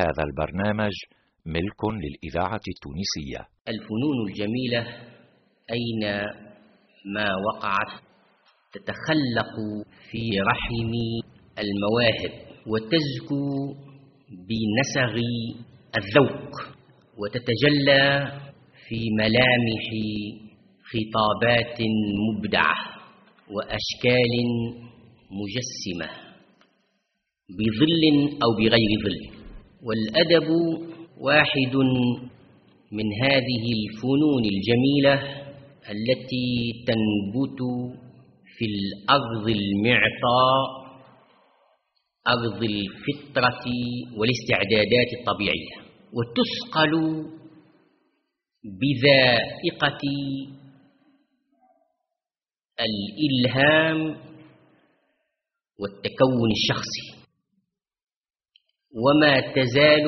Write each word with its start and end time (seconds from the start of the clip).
هذا 0.00 0.22
البرنامج 0.28 0.92
ملك 1.46 1.84
للإذاعة 1.84 2.60
التونسية. 2.74 3.48
الفنون 3.68 4.28
الجميلة 4.28 4.80
أين 5.70 6.02
ما 7.14 7.28
وقعت 7.46 8.02
تتخلق 8.72 9.54
في 10.10 10.40
رحم 10.40 10.92
المواهب 11.58 12.32
وتزكو 12.66 13.74
بنسغ 14.48 15.14
الذوق 15.96 16.50
وتتجلى 17.18 18.32
في 18.88 19.08
ملامح 19.18 19.84
خطابات 20.92 21.78
مبدعة 22.28 22.74
وأشكال 23.50 24.34
مجسمة 25.30 26.10
بظل 27.48 28.02
أو 28.42 28.50
بغير 28.58 28.90
ظل. 29.04 29.41
والأدب 29.82 30.48
واحد 31.18 31.76
من 32.92 33.12
هذه 33.22 33.64
الفنون 33.78 34.44
الجميلة 34.44 35.14
التي 35.90 36.72
تنبت 36.86 37.60
في 38.58 38.64
الأرض 38.64 39.48
المعطاء 39.48 40.82
أرض 42.28 42.62
الفطرة 42.62 43.64
والاستعدادات 44.16 45.10
الطبيعية. 45.20 45.76
وتثقل 46.12 46.92
بذائقة 48.64 50.02
الإلهام 52.80 54.16
والتكون 55.78 56.50
الشخصي. 56.50 57.21
وما 58.94 59.40
تزال 59.40 60.06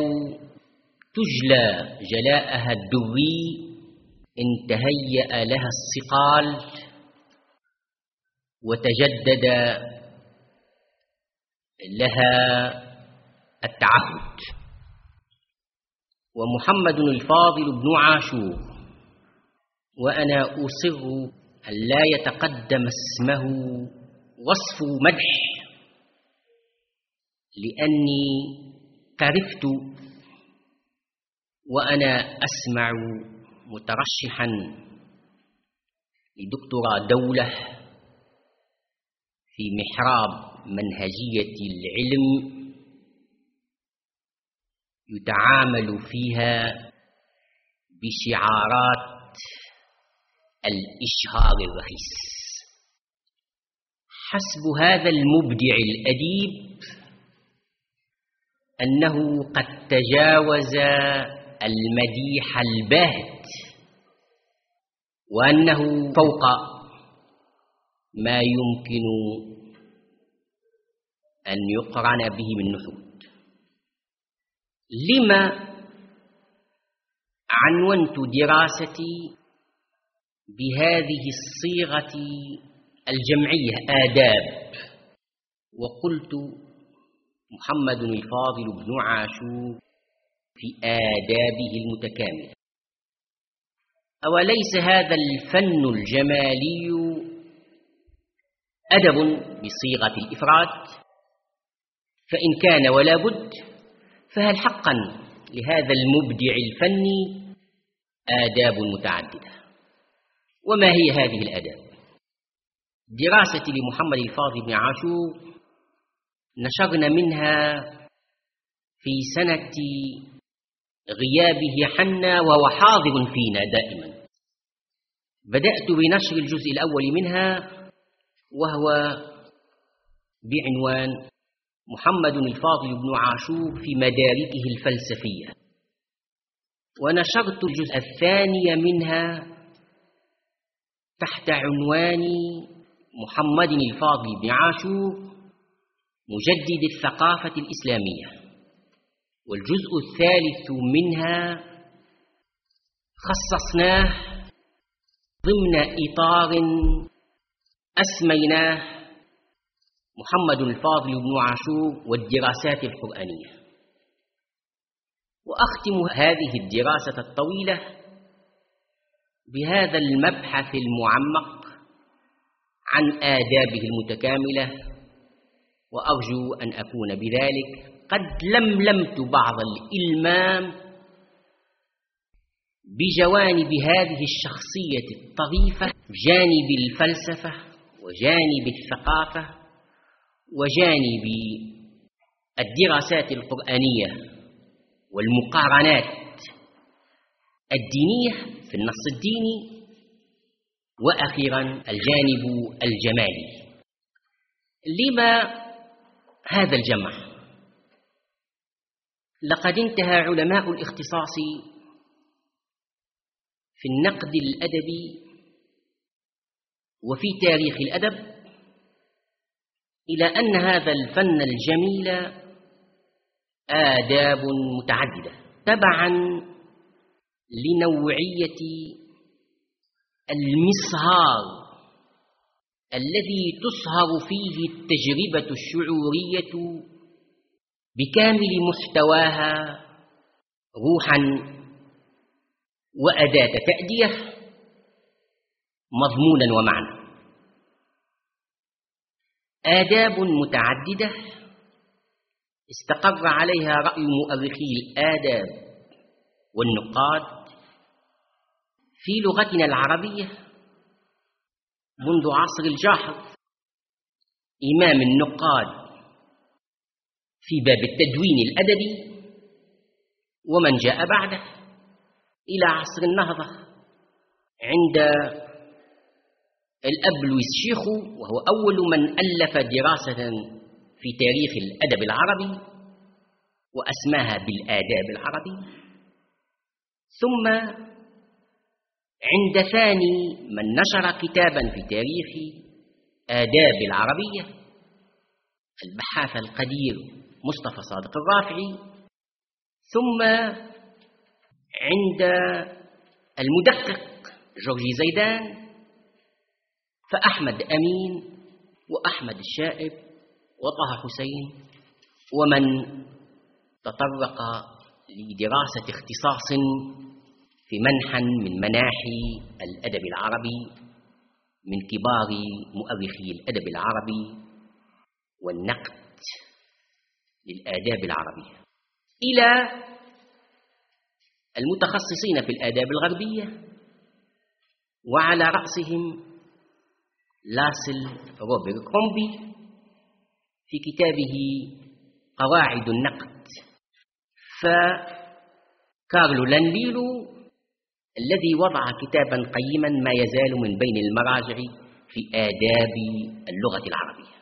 تجلى 1.15 1.99
جلاءها 2.13 2.73
الدري 2.73 3.65
إن 4.39 4.67
تهيأ 4.69 5.45
لها 5.45 5.69
الصقال 5.75 6.47
وتجدد 8.63 9.45
لها 11.99 12.35
التعهد. 13.65 14.39
ومحمد 16.35 17.01
الفاضل 17.01 17.73
بن 17.73 17.97
عاشور 17.97 18.59
وأنا 19.99 20.43
أصر 20.43 21.05
أن 21.69 21.73
لا 21.73 22.03
يتقدم 22.15 22.87
اسمه 22.87 23.45
وصف 24.39 24.79
مدح 25.03 25.31
لأني 27.57 28.25
كرفت 29.21 29.65
وأنا 31.71 32.39
أسمع 32.45 32.91
مترشحا 33.67 34.47
لدكتوراه 36.37 37.07
دولة 37.11 37.49
في 39.57 39.63
محراب 39.81 40.67
منهجية 40.67 41.55
العلم 41.71 42.55
يتعامل 45.09 45.99
فيها 46.11 46.73
بشعارات 48.03 49.37
الإشهار 50.67 51.57
الرخيص. 51.71 52.09
حسب 54.31 54.65
هذا 54.81 55.11
المبدع 55.11 55.77
الأديب 55.77 56.81
أنه 58.81 59.43
قد 59.43 59.89
تجاوز 59.89 60.75
المديح 61.63 62.59
الباهت 62.59 63.47
وأنه 65.31 66.13
فوق 66.13 66.43
ما 68.15 68.41
يمكن 68.41 69.05
أن 71.47 71.57
يقرن 71.71 72.29
به 72.29 72.47
من 72.59 72.73
نحود 72.73 73.23
لما 75.11 75.75
عنونت 77.51 78.17
دراستي 78.41 79.37
بهذه 80.49 81.23
الصيغة 81.37 82.15
الجمعية 83.09 83.77
آداب 83.89 84.73
وقلت 85.79 86.33
محمد 87.53 88.03
الفاضل 88.03 88.85
بن 88.85 89.01
عاشور 89.01 89.81
في 90.55 90.67
آدابه 90.85 91.73
المتكاملة. 91.83 92.55
أوليس 94.27 94.77
هذا 94.77 95.15
الفن 95.15 95.85
الجمالي 95.85 96.91
أدب 98.93 99.17
بصيغة 99.39 100.27
الإفراد؟ 100.27 100.69
فإن 102.31 102.61
كان 102.63 102.89
ولا 102.89 103.17
بد 103.17 103.51
فهل 104.35 104.57
حقا 104.57 104.93
لهذا 105.51 105.93
المبدع 105.93 106.55
الفني 106.65 107.55
آداب 108.29 108.79
متعددة؟ 108.99 109.53
وما 110.67 110.87
هي 110.93 111.11
هذه 111.11 111.43
الآداب؟ 111.43 111.85
دراستي 113.09 113.73
لمحمد 113.73 114.19
الفاضل 114.19 114.67
بن 114.67 114.73
عاشور 114.73 115.54
نشرنا 116.59 117.09
منها 117.09 117.81
في 118.99 119.11
سنة 119.35 119.71
غيابه 121.11 121.97
حنا 121.97 122.41
وهو 122.41 122.69
حاضر 122.69 123.33
فينا 123.33 123.61
دائما. 123.73 124.15
بدأت 125.45 125.89
بنشر 125.89 126.37
الجزء 126.37 126.71
الأول 126.73 127.13
منها 127.15 127.71
وهو 128.53 129.17
بعنوان 130.43 131.09
محمد 131.89 132.37
الفاضل 132.37 132.89
بن 133.03 133.15
عاشور 133.15 133.81
في 133.83 133.95
مداركه 133.95 134.63
الفلسفية. 134.77 135.65
ونشرت 137.03 137.65
الجزء 137.65 137.97
الثاني 137.97 138.77
منها 138.77 139.47
تحت 141.21 141.51
عنوان 141.51 142.21
محمد 143.23 143.73
الفاضل 143.73 144.41
بن 144.43 144.51
عاشور 144.51 145.34
مجدد 146.29 146.83
الثقافة 146.95 147.55
الإسلامية. 147.63 148.45
والجزء 149.47 149.93
الثالث 150.05 150.71
منها 150.95 151.65
خصصناه 153.17 154.15
ضمن 155.47 155.77
إطار 156.09 156.51
أسميناه 157.99 158.95
محمد 160.19 160.61
الفاضل 160.63 161.13
بن 161.13 161.39
عاشور 161.41 162.09
والدراسات 162.09 162.85
القرآنية. 162.85 163.65
وأختم 165.47 166.17
هذه 166.17 166.53
الدراسة 166.61 167.29
الطويلة 167.29 167.81
بهذا 169.55 169.99
المبحث 169.99 170.75
المعمق 170.75 171.67
عن 172.93 173.13
آدابه 173.13 173.81
المتكاملة 173.85 174.94
وأرجو 175.95 176.55
أن 176.63 176.73
أكون 176.73 177.15
بذلك. 177.15 177.95
قد 178.11 178.45
لملمت 178.45 179.21
بعض 179.21 179.55
الإلمام 179.61 180.73
بجوانب 182.99 183.69
هذه 183.75 184.23
الشخصية 184.23 185.07
الطريفة 185.17 185.87
جانب 186.27 186.69
الفلسفة 186.81 187.53
وجانب 188.03 188.67
الثقافة 188.75 189.55
وجانب 190.59 191.25
الدراسات 192.59 193.33
القرآنية 193.33 194.35
والمقارنات 195.11 196.41
الدينية 197.73 198.63
في 198.71 198.75
النص 198.75 199.03
الديني. 199.15 199.85
وأخيرا 201.05 201.61
الجانب 201.63 202.73
الجمالي. 202.83 203.65
لما 204.87 205.64
هذا 206.49 206.77
الجمع. 206.77 207.35
لقد 209.43 209.79
انتهى 209.79 210.17
علماء 210.17 210.71
الاختصاص 210.71 211.35
في 213.75 213.89
النقد 213.89 214.33
الأدبي 214.35 215.25
وفي 217.03 217.27
تاريخ 217.43 217.75
الأدب 217.81 218.35
إلى 220.11 220.25
أن 220.25 220.57
هذا 220.57 220.93
الفن 220.93 221.41
الجميل 221.41 222.33
آداب 223.71 224.43
متعددة 224.79 225.33
تبعا 225.67 226.09
لنوعية 227.51 228.61
المصهار 230.31 231.64
الذي 232.95 233.61
تصهر 233.65 234.29
فيه 234.29 234.57
التجربة 234.71 235.55
الشعورية 235.55 236.83
بكامل 237.97 238.53
محتواها 238.69 239.85
روحا 240.77 241.19
وأداة 242.95 243.59
تأدية 243.67 244.35
مضمونا 245.93 246.59
ومعنى. 246.59 247.05
آداب 249.67 250.21
متعددة 250.21 251.11
استقر 252.71 253.27
عليها 253.27 253.75
رأي 253.75 254.03
مؤرخي 254.03 254.73
الآداب 254.83 255.47
والنقاد 256.55 257.49
في 258.95 259.13
لغتنا 259.25 259.65
العربية 259.65 260.44
منذ 261.99 262.25
عصر 262.33 262.65
الجاحظ 262.65 263.35
إمام 264.73 265.03
النقاد 265.03 265.85
في 267.41 267.61
باب 267.67 267.79
التدوين 267.79 268.39
الأدبي 268.49 269.15
ومن 270.49 270.77
جاء 270.77 271.07
بعده 271.07 271.43
إلى 272.49 272.67
عصر 272.67 273.03
النهضة 273.03 273.45
عند 274.63 274.97
الأب 276.85 277.25
لويس 277.25 277.51
شيخو 277.63 278.21
وهو 278.21 278.39
أول 278.39 278.77
من 278.91 279.09
ألف 279.09 279.53
دراسة 279.57 280.31
في 281.01 281.09
تاريخ 281.23 281.53
الأدب 281.63 282.03
العربي 282.03 282.61
وأسماها 283.75 284.47
بالآداب 284.47 285.07
العربي. 285.11 285.75
ثم 287.21 287.45
عند 289.33 289.69
ثاني 289.73 290.37
من 290.51 290.65
نشر 290.75 291.19
كتابا 291.19 291.61
في 291.75 291.83
تاريخ 291.91 292.55
آداب 293.31 293.79
العربية 293.87 294.55
البحاث 295.85 296.37
القدير 296.37 296.97
مصطفى 297.45 297.83
صادق 297.91 298.13
الرافعي. 298.17 298.95
ثم 299.93 300.23
عند 301.81 302.23
المدقق 303.39 304.01
جورجي 304.67 304.93
زيدان 304.99 305.65
فأحمد 307.13 307.63
أمين 307.63 308.25
وأحمد 308.91 309.37
الشائب 309.39 309.93
وطه 310.65 311.03
حسين 311.03 311.67
ومن 312.33 312.65
تطرق 313.85 314.39
لدراسة 315.11 315.85
اختصاص 315.89 316.49
في 317.75 317.81
منحا 317.81 318.21
من 318.21 318.61
مناحي 318.61 319.21
الأدب 319.63 320.05
العربي 320.07 320.59
من 321.67 321.79
كبار 321.91 322.31
مؤرخي 322.75 323.31
الأدب 323.31 323.69
العربي 323.69 324.25
والنقد 325.41 326.21
للآداب 327.47 328.05
العربية. 328.05 328.65
إلى 329.23 329.49
المتخصصين 331.59 332.47
في 332.47 332.53
الآداب 332.53 332.87
الغربية 332.91 333.47
وعلى 335.13 335.45
رأسهم 335.45 336.25
لاسل 337.45 338.01
روبر 338.41 338.85
كرومبي 338.85 339.55
في 340.67 340.79
كتابه 340.79 341.35
قواعد 342.39 342.89
النقد. 342.89 343.47
فكارلو 344.63 346.45
لانليلو 346.45 347.34
الذي 348.19 348.55
وضع 348.55 348.85
كتابا 349.03 349.37
قيما 349.37 349.89
ما 349.89 350.11
يزال 350.23 350.61
من 350.61 350.79
بين 350.79 350.97
المراجع 350.97 351.57
في 352.09 352.21
آداب 352.35 352.95
اللغة 353.49 353.87
العربية. 353.89 354.35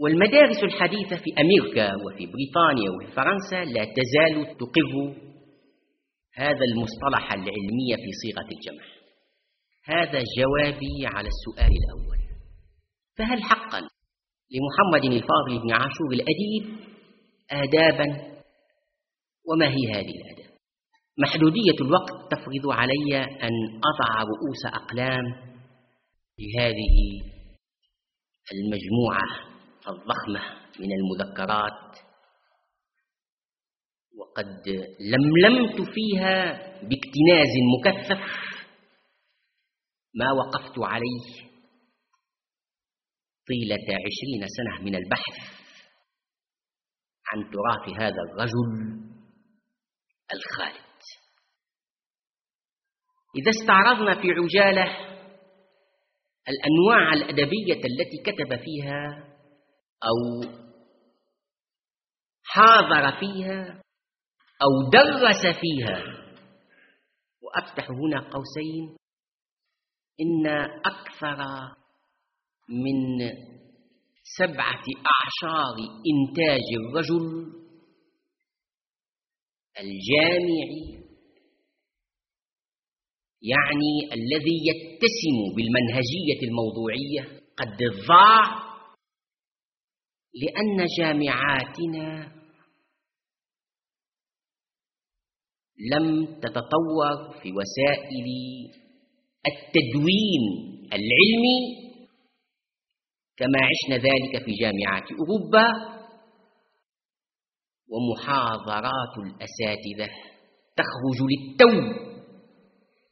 والمدارس 0.00 0.64
الحديثة 0.64 1.16
في 1.16 1.30
أمريكا 1.40 1.94
وفي 1.94 2.26
بريطانيا 2.26 2.90
وفي 2.90 3.12
فرنسا 3.12 3.64
لا 3.64 3.84
تزال 3.84 4.56
تقر 4.56 5.14
هذا 6.34 6.64
المصطلح 6.72 7.32
العلمي 7.32 7.96
في 7.96 8.10
صيغة 8.22 8.48
الجمع. 8.56 8.84
هذا 9.84 10.22
جوابي 10.38 11.06
على 11.06 11.28
السؤال 11.28 11.72
الأول. 11.82 12.18
فهل 13.16 13.42
حقا 13.42 13.80
لمحمد 14.54 15.04
الفاضل 15.04 15.62
بن 15.62 15.72
عاشور 15.72 16.12
الأديب 16.12 16.78
آدابا؟ 17.50 18.38
وما 19.48 19.68
هي 19.68 19.92
هذه 19.92 20.10
الآداب؟ 20.10 20.47
محدودية 21.18 21.78
الوقت 21.80 22.32
تفرض 22.32 22.70
علي 22.70 23.16
أن 23.24 23.52
أضع 23.90 24.22
رؤوس 24.22 24.66
أقلام 24.66 25.24
لهذه 26.38 26.96
المجموعة 28.52 29.24
الضخمة 29.88 30.58
من 30.80 30.92
المذكرات 30.92 31.98
وقد 34.18 34.68
لملمت 35.00 35.90
فيها 35.94 36.52
باكتناز 36.82 37.52
مكثف 37.78 38.48
ما 40.14 40.32
وقفت 40.32 40.78
عليه 40.78 41.48
طيلة 43.48 43.86
عشرين 44.06 44.46
سنة 44.48 44.84
من 44.84 44.94
البحث 44.94 45.58
عن 47.26 47.50
تراث 47.50 48.00
هذا 48.00 48.22
الرجل 48.30 48.98
الخالد. 50.34 50.87
إذا 53.42 53.50
استعرضنا 53.50 54.22
في 54.22 54.28
عجالة 54.30 55.08
الأنواع 56.48 57.12
الأدبية 57.12 57.74
التي 57.74 58.22
كتب 58.24 58.56
فيها 58.56 59.24
أو 60.04 60.50
حاضر 62.44 63.20
فيها 63.20 63.82
أو 64.62 64.90
درس 64.92 65.56
فيها. 65.60 66.02
وأفتح 67.42 67.90
هنا 67.90 68.20
قوسين. 68.30 68.96
إن 70.20 70.46
أكثر 70.84 71.44
من 72.68 73.18
سبعة 74.38 74.84
أعشار 75.14 75.76
إنتاج 76.12 76.66
الرجل 76.80 77.52
الجامعي 79.78 80.97
يعني 83.42 84.12
الذي 84.12 84.56
يتسم 84.68 85.54
بالمنهجية 85.56 86.48
الموضوعية 86.48 87.40
قد 87.56 87.78
ضاع 88.08 88.68
لأن 90.34 90.86
جامعاتنا 90.98 92.38
لم 95.92 96.26
تتطور 96.40 97.40
في 97.42 97.52
وسائل 97.52 98.26
التدوين 99.46 100.44
العلمي 100.92 101.88
كما 103.36 103.58
عشنا 103.58 103.96
ذلك 103.96 104.44
في 104.44 104.52
جامعات 104.52 105.04
أوروبا 105.12 105.98
ومحاضرات 107.88 109.14
الأساتذة 109.18 110.14
تخرج 110.76 111.18
للتو. 111.30 112.07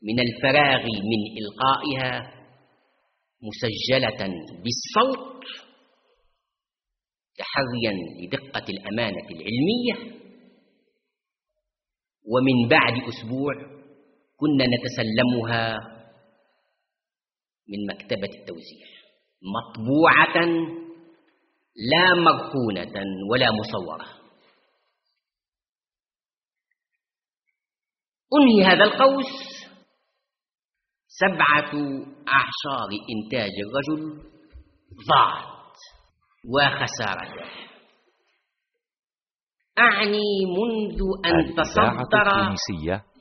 من 0.06 0.20
الفراغ 0.20 0.82
من 0.84 1.20
إلقائها 1.38 2.32
مسجلة 3.42 4.28
بالصوت 4.62 5.44
تحريا 7.38 7.92
لدقة 8.20 8.64
الأمانة 8.68 9.28
العلمية. 9.30 10.16
ومن 12.24 12.68
بعد 12.68 12.92
أسبوع 13.08 13.54
كنا 14.36 14.66
نتسلمها 14.66 15.78
من 17.68 17.86
مكتبة 17.94 18.38
التوزيع 18.40 18.86
مطبوعة 19.42 20.46
لا 21.76 22.14
مرهونة 22.14 23.02
ولا 23.30 23.46
مصورة. 23.52 24.06
أنهي 28.34 28.64
هذا 28.64 28.84
القوس؟ 28.84 29.55
سبعة 31.20 31.72
أعشار 32.28 32.88
إنتاج 33.14 33.50
الرجل 33.66 34.22
ضاعت 35.10 35.76
وخسارته 36.54 37.66
أعني 39.78 40.28
منذ 40.58 41.00
أن 41.26 41.54
تصدر 41.54 42.54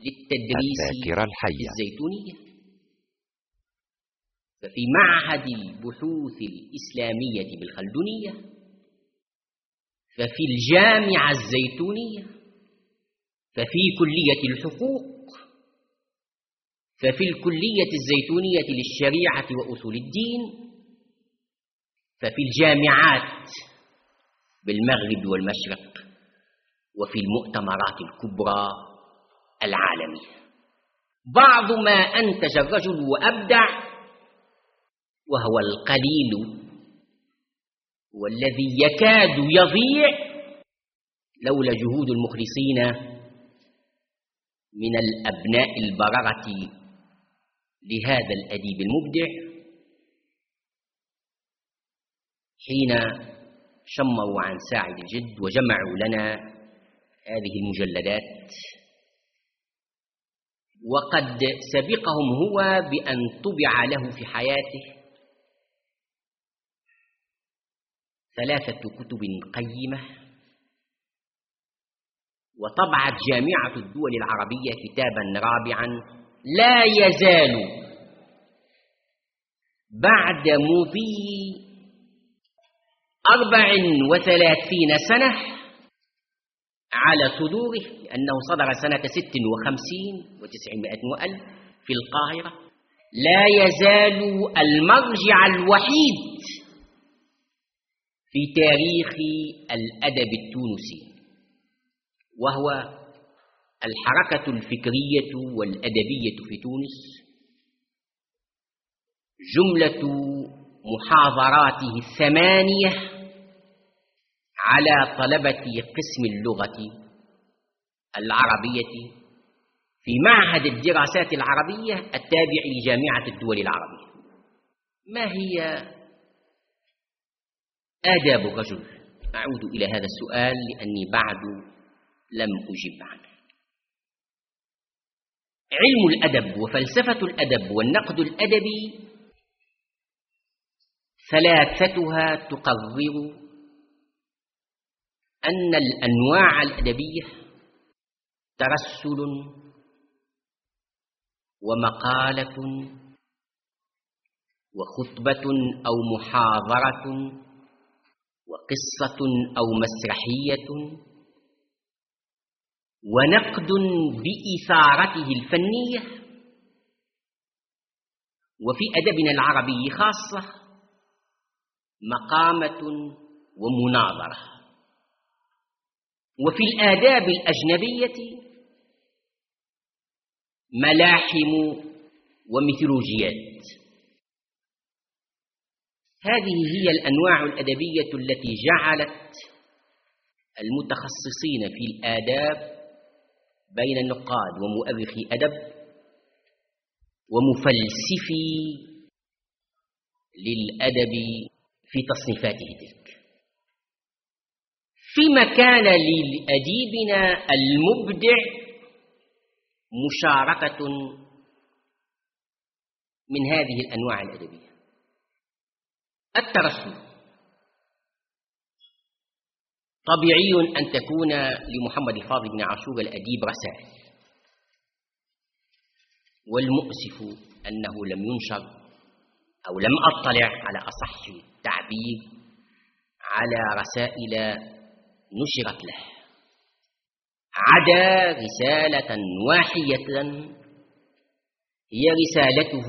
للتدريس 0.05 0.81
الحية. 1.23 1.67
الزيتونية. 1.71 2.45
ففي 4.61 4.81
معهد 4.97 5.45
البحوث 5.47 6.37
الإسلامية 6.41 7.59
بالخلدونية. 7.59 8.31
ففي 10.17 10.43
الجامعة 10.51 11.31
الزيتونية. 11.31 12.23
ففي 13.55 13.83
كلية 13.99 14.41
الحقوق. 14.51 15.44
ففي 17.01 17.23
الكلية 17.23 17.89
الزيتونية 17.99 18.67
للشريعة 18.77 19.47
وأصول 19.57 19.95
الدين 19.95 20.41
ففي 22.21 22.41
الجامعات 22.47 23.49
بالمغرب 24.65 25.25
والمشرق 25.25 26.05
وفي 26.95 27.19
المؤتمرات 27.19 27.97
الكبرى 28.01 28.69
العالمية. 29.63 30.35
بعض 31.35 31.71
ما 31.71 31.91
أنتج 32.19 32.57
الرجل 32.57 32.99
وأبدع 33.09 33.67
وهو 35.27 35.59
القليل 35.59 36.61
والذي 38.13 38.67
يكاد 38.85 39.37
يضيع 39.37 40.35
لولا 41.45 41.71
جهود 41.73 42.09
المخلصين 42.09 42.79
من 44.73 44.93
الأبناء 44.99 45.79
البررة 45.79 46.71
لهذا 47.91 48.33
الأديب 48.43 48.77
المبدع 48.81 49.27
حين 52.67 52.91
شمروا 53.85 54.41
عن 54.41 54.57
ساعد 54.71 54.99
الجد 54.99 55.39
وجمعوا 55.41 55.97
لنا 56.07 56.33
هذه 57.27 57.53
المجلدات 57.61 58.51
وقد 60.93 61.39
سبقهم 61.73 62.27
هو 62.43 62.89
بأن 62.89 63.19
طبع 63.43 63.85
له 63.85 64.09
في 64.17 64.25
حياته 64.25 64.95
ثلاثة 68.35 68.79
كتب 68.89 69.19
قيمة 69.53 70.01
وطبعت 72.59 73.13
جامعة 73.31 73.75
الدول 73.85 74.11
العربية 74.15 74.89
كتابا 74.89 75.39
رابعا 75.39 75.87
لا 76.45 76.83
يزال 76.83 77.53
بعد 80.01 80.47
مضي 80.49 81.65
أربع 83.35 83.67
وثلاثين 84.11 84.89
سنة 85.09 85.31
على 86.93 87.29
صدوره 87.39 88.03
لأنه 88.03 88.33
صدر 88.49 88.73
سنة 88.81 89.01
ست 89.07 89.33
وخمسين 89.51 90.39
وتسعمائة 90.41 90.99
وألف 91.11 91.41
في 91.85 91.93
القاهرة. 91.93 92.59
لا 93.13 93.65
يزال 93.65 94.19
المرجع 94.57 95.45
الوحيد 95.55 96.17
في 98.31 98.39
تاريخ 98.55 99.09
الأدب 99.71 100.29
التونسي 100.33 101.15
وهو 102.39 102.95
الحركة 103.83 104.49
الفكرية 104.51 105.35
والأدبية 105.57 106.37
في 106.49 106.57
تونس 106.57 107.25
جملة 109.55 110.01
محاضراته 110.85 111.97
الثمانية 111.97 113.15
على 114.59 115.17
طلبة 115.17 115.81
قسم 115.81 116.25
اللغة 116.25 117.05
العربية 118.17 119.15
في 120.03 120.11
معهد 120.25 120.65
الدراسات 120.65 121.33
العربية 121.33 121.93
التابع 121.93 122.61
لجامعة 122.65 123.27
الدول 123.27 123.57
العربية. 123.57 124.05
ما 125.13 125.31
هي 125.31 125.77
آداب 128.05 128.45
الرجل؟ 128.45 128.83
أعود 129.35 129.63
إلى 129.75 129.85
هذا 129.85 130.05
السؤال 130.05 130.55
لأني 130.69 131.05
بعد 131.11 131.41
لم 132.31 132.49
أجب 132.69 133.03
عنه. 133.03 133.34
علم 135.73 136.07
الأدب 136.13 136.61
وفلسفة 136.61 137.25
الأدب 137.27 137.71
والنقد 137.71 138.19
الأدبي 138.19 139.05
ثلاثتها 141.31 142.35
تقرر 142.49 143.45
أن 145.45 145.75
الأنواع 145.75 146.61
الأدبية 146.61 147.23
ترسل 148.57 149.19
ومقالة 151.61 152.57
وخطبة 154.75 155.43
أو 155.87 155.95
محاضرة 156.17 157.05
وقصة 158.47 159.19
أو 159.57 159.65
مسرحية 159.83 160.67
ونقد 163.05 163.67
بإثارته 164.23 165.27
الفنية 165.27 166.25
وفي 168.61 168.85
أدبنا 168.95 169.31
العربي 169.31 169.89
خاصة 169.89 170.53
مقامة 172.01 172.81
ومناظرة. 173.57 174.37
وفي 176.47 176.63
الآداب 176.73 177.29
الأجنبية 177.29 178.35
ملاحم 180.73 181.51
وميثولوجيات. 182.49 183.63
هذه 186.21 186.57
هي 186.75 186.89
الأنواع 186.91 187.43
الأدبية 187.43 188.13
التي 188.13 188.55
جعلت 188.65 189.31
المتخصصين 190.61 191.69
في 191.69 191.85
الآداب 191.97 192.74
بين 193.75 193.97
النقاد 193.97 194.53
ومؤرخي 194.61 195.27
أدب 195.31 195.53
ومفلسفي 197.33 198.47
للأدب 200.45 201.13
في 201.85 201.99
تصنيفاته 202.09 202.65
تلك. 202.79 203.05
فيما 205.13 205.43
كان 205.43 205.83
لأديبنا 205.83 207.45
المبدع 207.53 208.37
مشاركة 210.05 210.85
من 213.29 213.51
هذه 213.51 213.79
الأنواع 213.87 214.21
الأدبية. 214.21 214.69
الترسل. 216.37 217.04
طبيعي 220.11 220.77
أن 220.77 220.91
تكون 220.91 221.31
لمحمد 221.73 222.15
الفاضل 222.15 222.49
بن 222.49 222.61
عاشور 222.61 222.99
الأديب 223.01 223.41
رسائل. 223.43 223.87
والمؤسف 226.53 227.39
أنه 227.67 228.05
لم 228.05 228.25
ينشر 228.25 228.63
أو 229.67 229.79
لم 229.79 229.95
أطلع 230.13 230.45
على 230.45 230.79
أصح 230.79 231.27
التعبير 231.27 232.17
على 233.21 233.81
رسائل 233.81 234.59
نشرت 235.41 235.83
له. 235.85 235.97
عدا 237.55 238.31
رسالة 238.31 239.17
واحية 239.47 240.07
هي 241.93 242.05
رسالته 242.23 242.87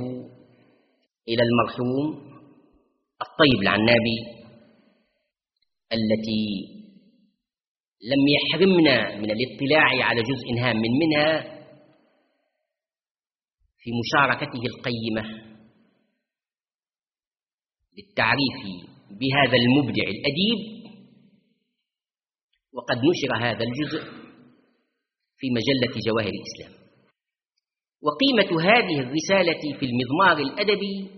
إلى 1.29 1.43
المرحوم 1.43 2.27
الطيب 3.23 3.63
العنابي 3.63 4.19
التي 5.93 6.76
لم 8.03 8.23
يحرمنا 8.37 9.17
من 9.17 9.31
الاطلاع 9.31 10.07
على 10.07 10.23
جزء 10.23 10.61
هام 10.63 10.77
من 10.77 10.91
منها 11.03 11.57
في 13.79 13.91
مشاركته 14.01 14.61
القيمة 14.67 15.47
للتعريف 17.99 18.87
بهذا 19.11 19.57
المبدع 19.57 20.03
الأديب 20.03 20.77
وقد 22.73 22.97
نشر 22.97 23.37
هذا 23.47 23.65
الجزء 23.65 24.03
في 25.39 25.47
مجلة 25.51 26.01
جواهر 26.07 26.33
الإسلام. 26.33 26.87
وقيمة 28.03 28.63
هذه 28.63 29.01
الرسالة 29.01 29.79
في 29.79 29.87
المضمار 29.87 30.39
الأدبي 30.39 31.11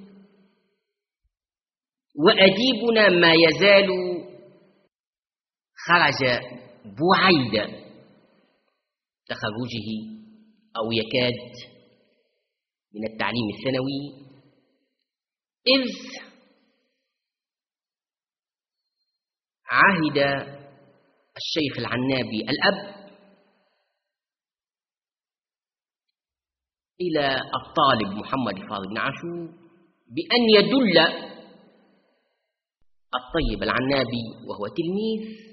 وأديبنا 2.14 3.08
ما 3.08 3.32
يزال 3.32 3.88
خرج 5.86 6.40
بعيد. 6.94 7.78
تخرجه 9.26 9.88
أو 10.76 10.92
يكاد 10.92 11.52
من 12.94 13.12
التعليم 13.12 13.48
الثانوي. 13.58 14.28
إذ 15.66 16.18
عهد 19.66 20.18
الشيخ 21.36 21.78
العنابي 21.78 22.40
الأب 22.40 22.98
إلى 27.00 27.40
الطالب 27.54 28.18
محمد 28.18 28.56
الفاضل 28.56 28.88
بن 28.88 28.98
عاشور 28.98 29.48
بأن 30.08 30.42
يدل 30.56 30.98
الطيب 33.14 33.62
العنابي 33.62 34.24
وهو 34.48 34.66
تلميذ 34.66 35.48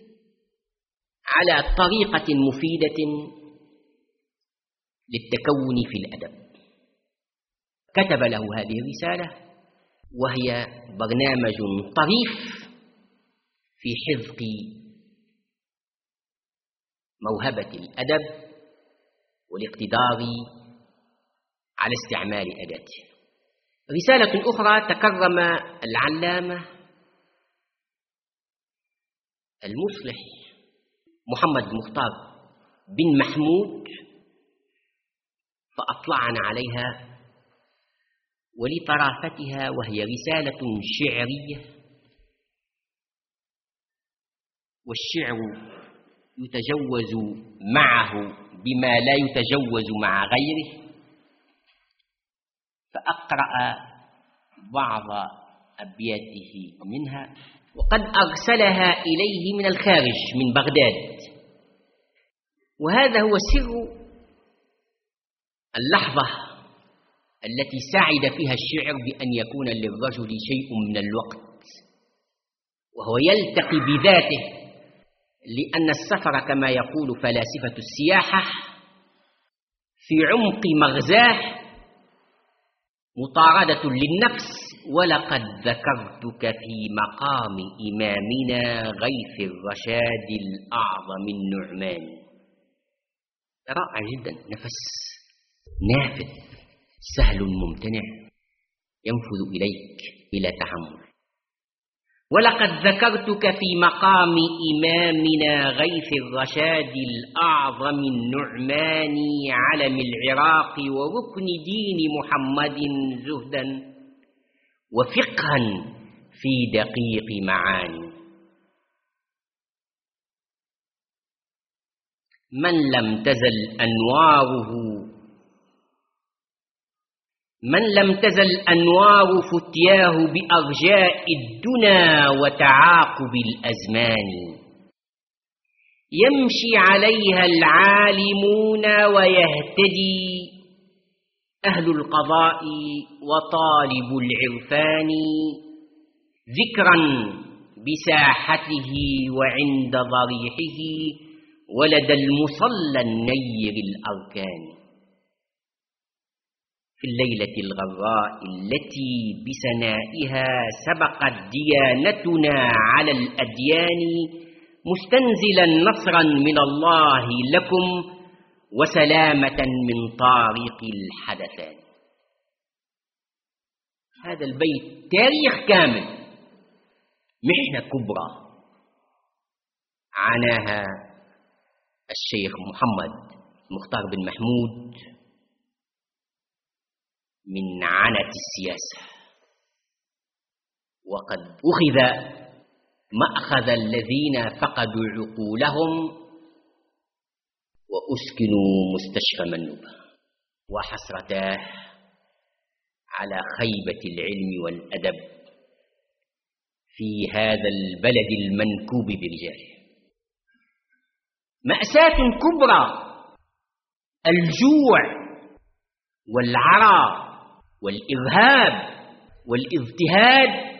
على 1.25 1.75
طريقة 1.75 2.35
مفيدة 2.35 2.99
للتكون 5.09 5.75
في 5.89 5.97
الأدب. 5.97 6.45
كتب 7.93 8.23
له 8.23 8.39
هذه 8.57 8.75
الرسالة 8.79 9.45
وهي 10.21 10.65
برنامج 10.87 11.57
طريف 11.95 12.65
في 13.77 13.89
حذق 14.07 14.39
موهبة 17.21 17.71
الأدب 17.77 18.45
والاقتدار 19.51 20.19
على 21.79 21.93
استعمال 22.05 22.61
أداته. 22.61 23.03
رسالة 23.91 24.49
أخرى 24.49 24.95
تكرم 24.95 25.39
العلامة 25.83 26.67
المصلح 29.63 30.44
محمد 31.27 31.73
مختار 31.73 32.11
بن 32.87 33.17
محمود 33.19 33.87
فأطلعنا 35.77 36.39
عليها 36.47 37.17
ولطرافتها 38.57 39.69
وهي 39.69 40.03
رسالة 40.03 40.59
شعرية. 40.83 41.75
والشعر 44.87 45.37
يتجوز 46.37 47.35
معه 47.75 48.11
بما 48.51 48.99
لا 48.99 49.15
يتجوز 49.19 49.85
مع 50.01 50.23
غيره. 50.25 50.85
فأقرأ 52.93 53.75
بعض 54.73 55.29
أبياته 55.79 56.53
منها. 56.85 57.35
وقد 57.75 58.01
أرسلها 58.01 59.03
إليه 59.03 59.57
من 59.57 59.65
الخارج 59.65 60.19
من 60.35 60.53
بغداد. 60.53 61.14
وهذا 62.79 63.21
هو 63.21 63.37
سر 63.53 63.69
اللحظة 65.77 66.27
التي 67.45 67.77
سعد 67.93 68.31
فيها 68.37 68.53
الشعر 68.53 68.93
بأن 69.05 69.33
يكون 69.33 69.67
للرجل 69.67 70.29
شيء 70.47 70.69
من 70.89 70.97
الوقت 70.97 71.45
وهو 72.97 73.17
يلتقي 73.17 73.79
بذاته 73.79 74.65
لأن 75.57 75.89
السفر 75.89 76.47
كما 76.47 76.69
يقول 76.69 77.21
فلاسفة 77.21 77.77
السياحة 77.77 78.43
في 79.97 80.15
عمق 80.31 80.61
مغزاه 80.81 81.65
مطاردة 83.17 83.81
للنفس 83.89 84.49
ولقد 84.89 85.41
ذكرتك 85.67 86.41
في 86.41 86.77
مقام 87.01 87.57
إمامنا 87.89 88.89
غيث 88.89 89.51
الرشاد 89.51 90.27
الأعظم 90.41 91.25
النعمان. 91.35 92.24
رائع 93.69 93.99
جدا. 94.11 94.31
نفس 94.31 94.77
نافذ 95.91 96.29
سهل 97.17 97.39
ممتنع 97.43 98.01
ينفذ 99.05 99.39
إليك 99.55 99.99
بلا 100.33 100.51
تحمل. 100.59 101.05
ولقد 102.31 102.87
ذكرتك 102.87 103.51
في 103.51 103.75
مقام 103.81 104.35
إمامنا 104.71 105.69
غيث 105.69 106.09
الرشاد 106.23 106.93
الأعظم 106.95 107.99
النعماني 107.99 109.51
علم 109.51 109.99
العراق 109.99 110.75
وركن 110.79 111.45
دين 111.65 111.99
محمد 112.19 112.77
زهدا 113.25 113.95
وفقها 114.91 115.95
في 116.31 116.71
دقيق 116.73 117.43
معاني. 117.43 117.94
من 122.63 122.91
لم 122.91 123.23
تزل 123.23 123.81
أنواره. 123.81 124.71
من 127.63 127.81
لم 127.93 128.15
تزل 128.15 128.59
أنوار 128.69 129.41
فتياه 129.41 130.11
بأرجاء 130.11 131.23
الدنا 131.39 132.29
وتعاقب 132.29 133.31
الأزمان. 133.47 134.57
يمشي 136.11 136.91
عليها 136.91 137.45
العالمون 137.45 138.85
ويهتدي. 139.15 140.51
أهل 141.65 141.89
القضاء 141.89 142.61
وطالب 143.21 144.17
العرفان. 144.17 145.09
ذكرا 146.49 146.97
بساحته 147.77 148.91
وعند 149.37 149.91
ضريحه. 149.91 151.24
ولدى 151.69 152.13
المصلى 152.13 153.01
النير 153.01 153.73
الأركان 153.87 154.75
في 156.97 157.07
الليلة 157.07 157.55
الغراء 157.65 158.33
التي 158.45 159.43
بسنائها 159.45 160.47
سبقت 160.85 161.33
ديانتنا 161.51 162.71
على 162.73 163.11
الأديان 163.11 164.01
مستنزلا 164.85 165.91
نصرا 165.91 166.23
من 166.23 166.57
الله 166.59 167.27
لكم 167.53 168.15
وسلامة 168.71 169.65
من 169.87 170.17
طارق 170.17 170.79
الحدثان. 170.83 171.75
هذا 174.23 174.45
البيت 174.45 175.11
تاريخ 175.11 175.67
كامل 175.67 176.03
محنة 177.43 177.89
كبرى 177.89 178.45
عناها 180.13 180.85
الشيخ 182.11 182.51
محمد 182.69 183.35
مختار 183.71 184.01
بن 184.11 184.25
محمود 184.25 184.95
من 187.47 187.83
عنة 187.83 188.29
السياسة. 188.29 189.15
وقد 191.05 191.39
أخذ 191.39 191.97
مأخذ 193.13 193.69
الذين 193.69 194.59
فقدوا 194.61 195.05
عقولهم 195.17 195.91
وأسكنوا 197.89 198.93
مستشفى 198.95 199.51
منوبة 199.51 199.89
وحسرتاه 200.69 201.57
على 203.09 203.39
خيبة 203.59 204.01
العلم 204.13 204.63
والأدب 204.63 205.19
في 206.87 207.31
هذا 207.33 207.69
البلد 207.69 208.29
المنكوب 208.41 209.05
برجاله 209.05 209.74
مأساة 211.65 212.17
كبرى. 212.17 213.05
الجوع 214.27 214.99
والعرى 216.35 217.25
والإرهاب 217.81 218.95
والإضطهاد 219.47 220.75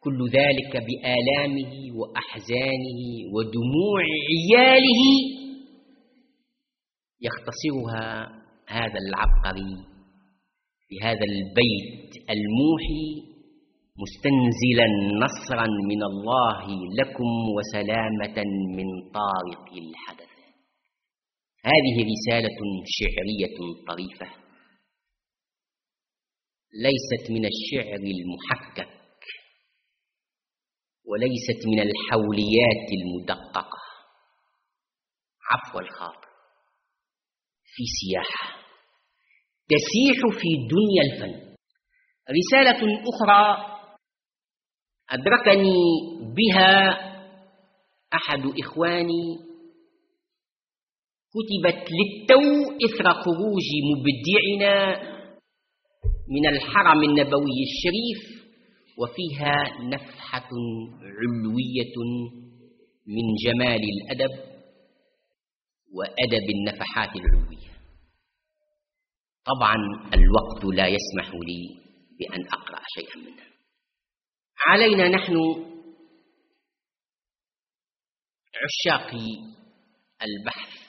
كل 0.00 0.28
ذلك 0.30 0.72
بآلامه 0.86 1.96
وأحزانه 1.98 3.00
ودموع 3.34 4.02
عياله. 4.30 5.02
يختصرها 7.20 8.28
هذا 8.68 8.98
العبقري 9.08 9.76
في 10.88 11.00
هذا 11.02 11.24
البيت 11.24 12.30
الموحي 12.30 13.31
مستنزلا 13.96 14.86
نصرا 15.24 15.66
من 15.66 16.02
الله 16.02 16.66
لكم 17.00 17.30
وسلامة 17.56 18.44
من 18.76 19.10
طارق 19.12 19.72
الحدث. 19.72 20.32
هذه 21.64 21.96
رسالة 22.12 22.58
شعرية 22.86 23.56
طريفة 23.88 24.42
ليست 26.72 27.30
من 27.30 27.44
الشعر 27.46 28.00
المحكك 28.16 29.24
وليست 31.04 31.66
من 31.66 31.80
الحوليات 31.80 32.88
المدققة. 33.00 33.78
عفو 35.50 35.78
الخاطر 35.78 36.28
في 37.64 37.82
سياحة. 38.00 38.62
تسيح 39.68 40.40
في 40.40 40.48
دنيا 40.74 41.02
الفن. 41.12 41.56
رسالة 42.30 43.02
أخرى 43.08 43.71
أدركني 45.12 45.76
بها 46.36 46.90
أحد 48.14 48.42
إخواني 48.60 49.38
كتبت 51.32 51.88
للتو 51.98 52.42
إثر 52.84 53.12
خروج 53.12 53.68
مبدعنا 53.90 55.02
من 56.28 56.46
الحرم 56.46 57.02
النبوي 57.02 57.58
الشريف 57.68 58.42
وفيها 58.98 59.80
نفحة 59.82 60.50
علوية 61.02 61.94
من 63.06 63.34
جمال 63.44 63.80
الأدب 63.94 64.34
وأدب 65.94 66.46
النفحات 66.50 67.16
العلوية. 67.16 67.72
طبعا 69.44 69.76
الوقت 70.14 70.64
لا 70.64 70.86
يسمح 70.86 71.34
لي 71.34 71.62
بأن 72.18 72.46
أقرأ 72.52 72.80
شيئا 72.94 73.16
منها. 73.16 73.51
علينا 74.66 75.08
نحن 75.08 75.34
عشاق 78.62 79.10
البحث 80.22 80.82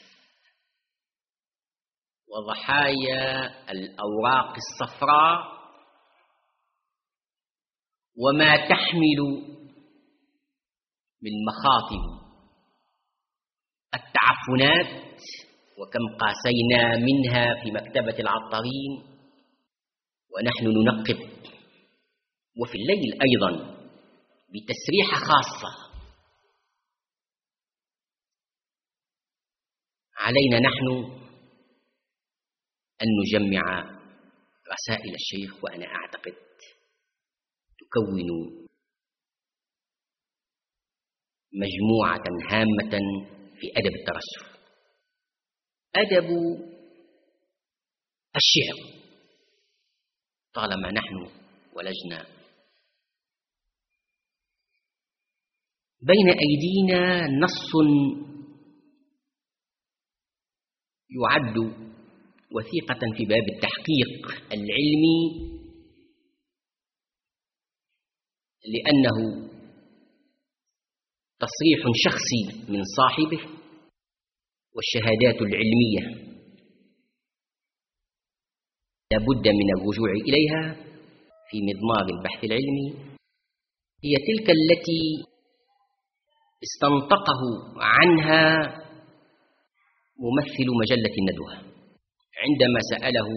وضحايا 2.27 3.45
الأوراق 3.71 4.55
الصفراء 4.55 5.53
وما 8.17 8.55
تحمل 8.69 9.19
من 11.21 11.31
مخاطر 11.47 12.23
التعفنات 13.93 15.21
وكم 15.77 16.17
قاسينا 16.19 16.97
منها 16.97 17.63
في 17.63 17.71
مكتبة 17.71 18.19
العطارين 18.19 18.91
ونحن 20.35 20.65
ننقب 20.67 21.29
وفي 22.57 22.75
الليل 22.77 23.13
أيضا 23.21 23.73
بتسريحة 24.49 25.17
خاصة. 25.27 25.93
علينا 30.15 30.59
نحن 30.59 30.87
أن 33.01 33.07
نجمع 33.23 33.83
رسائل 34.73 35.15
الشيخ 35.15 35.63
وأنا 35.63 35.85
أعتقد 35.85 36.35
تكون 37.79 38.29
مجموعة 41.53 42.23
هامة 42.49 42.99
في 43.59 43.67
أدب 43.77 43.95
الترسل. 43.95 44.59
أدب 45.95 46.29
الشعر. 48.35 49.03
طالما 50.53 50.91
نحن 50.91 51.31
ولجنا 51.73 52.32
بين 56.11 56.29
أيدينا 56.29 57.27
نص 57.27 57.71
يعد 61.09 61.57
وثيقة 62.55 62.99
في 63.17 63.25
باب 63.25 63.45
التحقيق 63.55 64.43
العلمي 64.53 65.53
لأنه 68.73 69.17
تصريح 71.39 71.79
شخصي 72.05 72.71
من 72.71 72.81
صاحبه 72.97 73.41
والشهادات 74.75 75.41
العلمية. 75.41 76.23
لابد 79.11 79.47
من 79.47 79.69
الرجوع 79.77 80.11
إليها 80.11 80.75
في 81.49 81.57
مضمار 81.61 82.05
البحث 82.17 82.43
العلمي. 82.43 82.89
هي 84.03 84.13
تلك 84.27 84.49
التي 84.49 85.32
استنطقه 86.65 87.41
عنها 87.77 88.45
ممثل 90.23 90.67
مجلة 90.81 91.13
الندوة. 91.21 91.53
عندما 92.43 92.79
سأله 92.91 93.27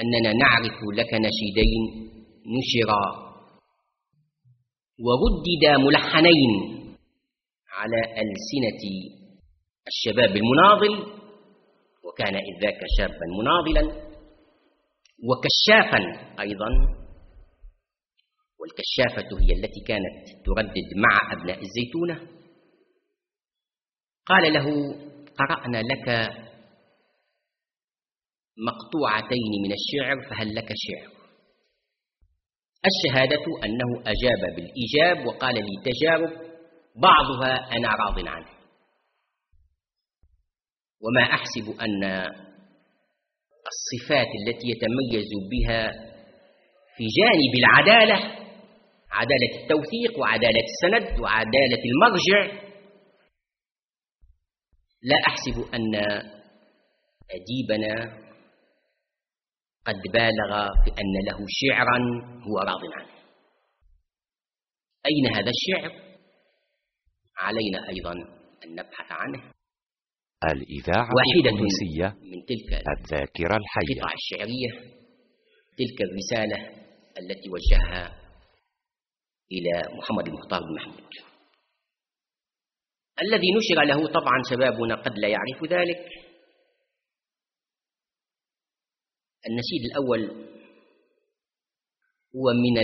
أننا 0.00 0.32
نعرف 0.32 0.78
لك 0.94 1.14
نشيدين 1.14 1.82
نشرا. 2.56 3.28
ورددا 5.06 5.76
ملحنين 5.86 6.52
على 7.78 8.00
ألسنة 8.22 8.82
الشباب 9.86 10.36
المناضل 10.36 11.18
وكان 12.04 12.34
إذ 12.34 12.54
ذاك 12.62 12.80
شابا 12.98 13.26
مناضلا 13.38 14.08
وكشافا 15.28 16.00
أيضا. 16.40 16.97
والكشافة 18.60 19.38
هي 19.40 19.52
التي 19.52 19.80
كانت 19.86 20.44
تردد 20.46 20.88
مع 20.96 21.32
أبناء 21.32 21.58
الزيتونة. 21.62 22.38
قال 24.26 24.52
له 24.52 24.66
قرأنا 25.38 25.82
لك 25.82 26.08
مقطوعتين 28.66 29.52
من 29.64 29.72
الشعر 29.72 30.30
فهل 30.30 30.54
لك 30.54 30.68
شعر؟ 30.68 31.18
الشهادة 32.86 33.44
أنه 33.64 34.00
أجاب 34.00 34.56
بالإيجاب 34.56 35.26
وقال 35.26 35.54
لي 35.54 35.92
تجارب 35.92 36.30
بعضها 36.96 37.76
أنا 37.76 37.88
راض 37.88 38.26
عنه. 38.26 38.58
وما 41.00 41.22
أحسب 41.22 41.80
أن 41.80 42.04
الصفات 43.72 44.26
التي 44.40 44.66
يتميز 44.68 45.28
بها 45.50 45.92
في 46.96 47.04
جانب 47.18 47.52
العدالة 47.58 48.47
عدالة 49.10 49.62
التوثيق 49.62 50.18
وعدالة 50.18 50.64
السند 50.70 51.20
وعدالة 51.20 51.82
المرجع. 51.84 52.68
لا 55.02 55.16
أحسب 55.26 55.74
أن 55.74 55.94
أديبنا 57.30 57.94
قد 59.86 60.02
بالغ 60.12 60.68
في 60.84 60.90
أن 60.90 61.14
له 61.26 61.46
شعرا 61.48 61.98
هو 62.42 62.58
راض 62.58 62.80
عنه. 62.96 63.18
أين 65.06 65.36
هذا 65.36 65.50
الشعر؟ 65.50 65.92
علينا 67.36 67.88
أيضا 67.88 68.12
أن 68.64 68.74
نبحث 68.74 69.12
عنه. 69.12 69.52
الإذاعة 70.44 71.08
واحدة 71.18 71.50
التونسية 71.50 72.28
من 72.30 72.44
تلك 72.46 72.82
الذاكرة 72.98 73.56
الحية. 73.56 73.94
القطع 73.94 74.12
الشعرية 74.14 74.70
تلك 75.78 76.02
الرسالة 76.02 76.58
التي 77.18 77.48
وجهها 77.50 78.27
إلى 79.52 79.96
محمد 79.96 80.26
المختار 80.28 80.60
بن 80.60 80.74
محمود. 80.74 81.12
الذي 83.22 83.48
نشر 83.56 83.82
له 83.82 84.12
طبعا 84.12 84.42
شبابنا 84.50 84.94
قد 84.94 85.18
لا 85.18 85.28
يعرف 85.28 85.64
ذلك. 85.72 86.04
النشيد 89.46 89.82
الأول 89.90 90.48
هو 92.36 92.52
من 92.52 92.78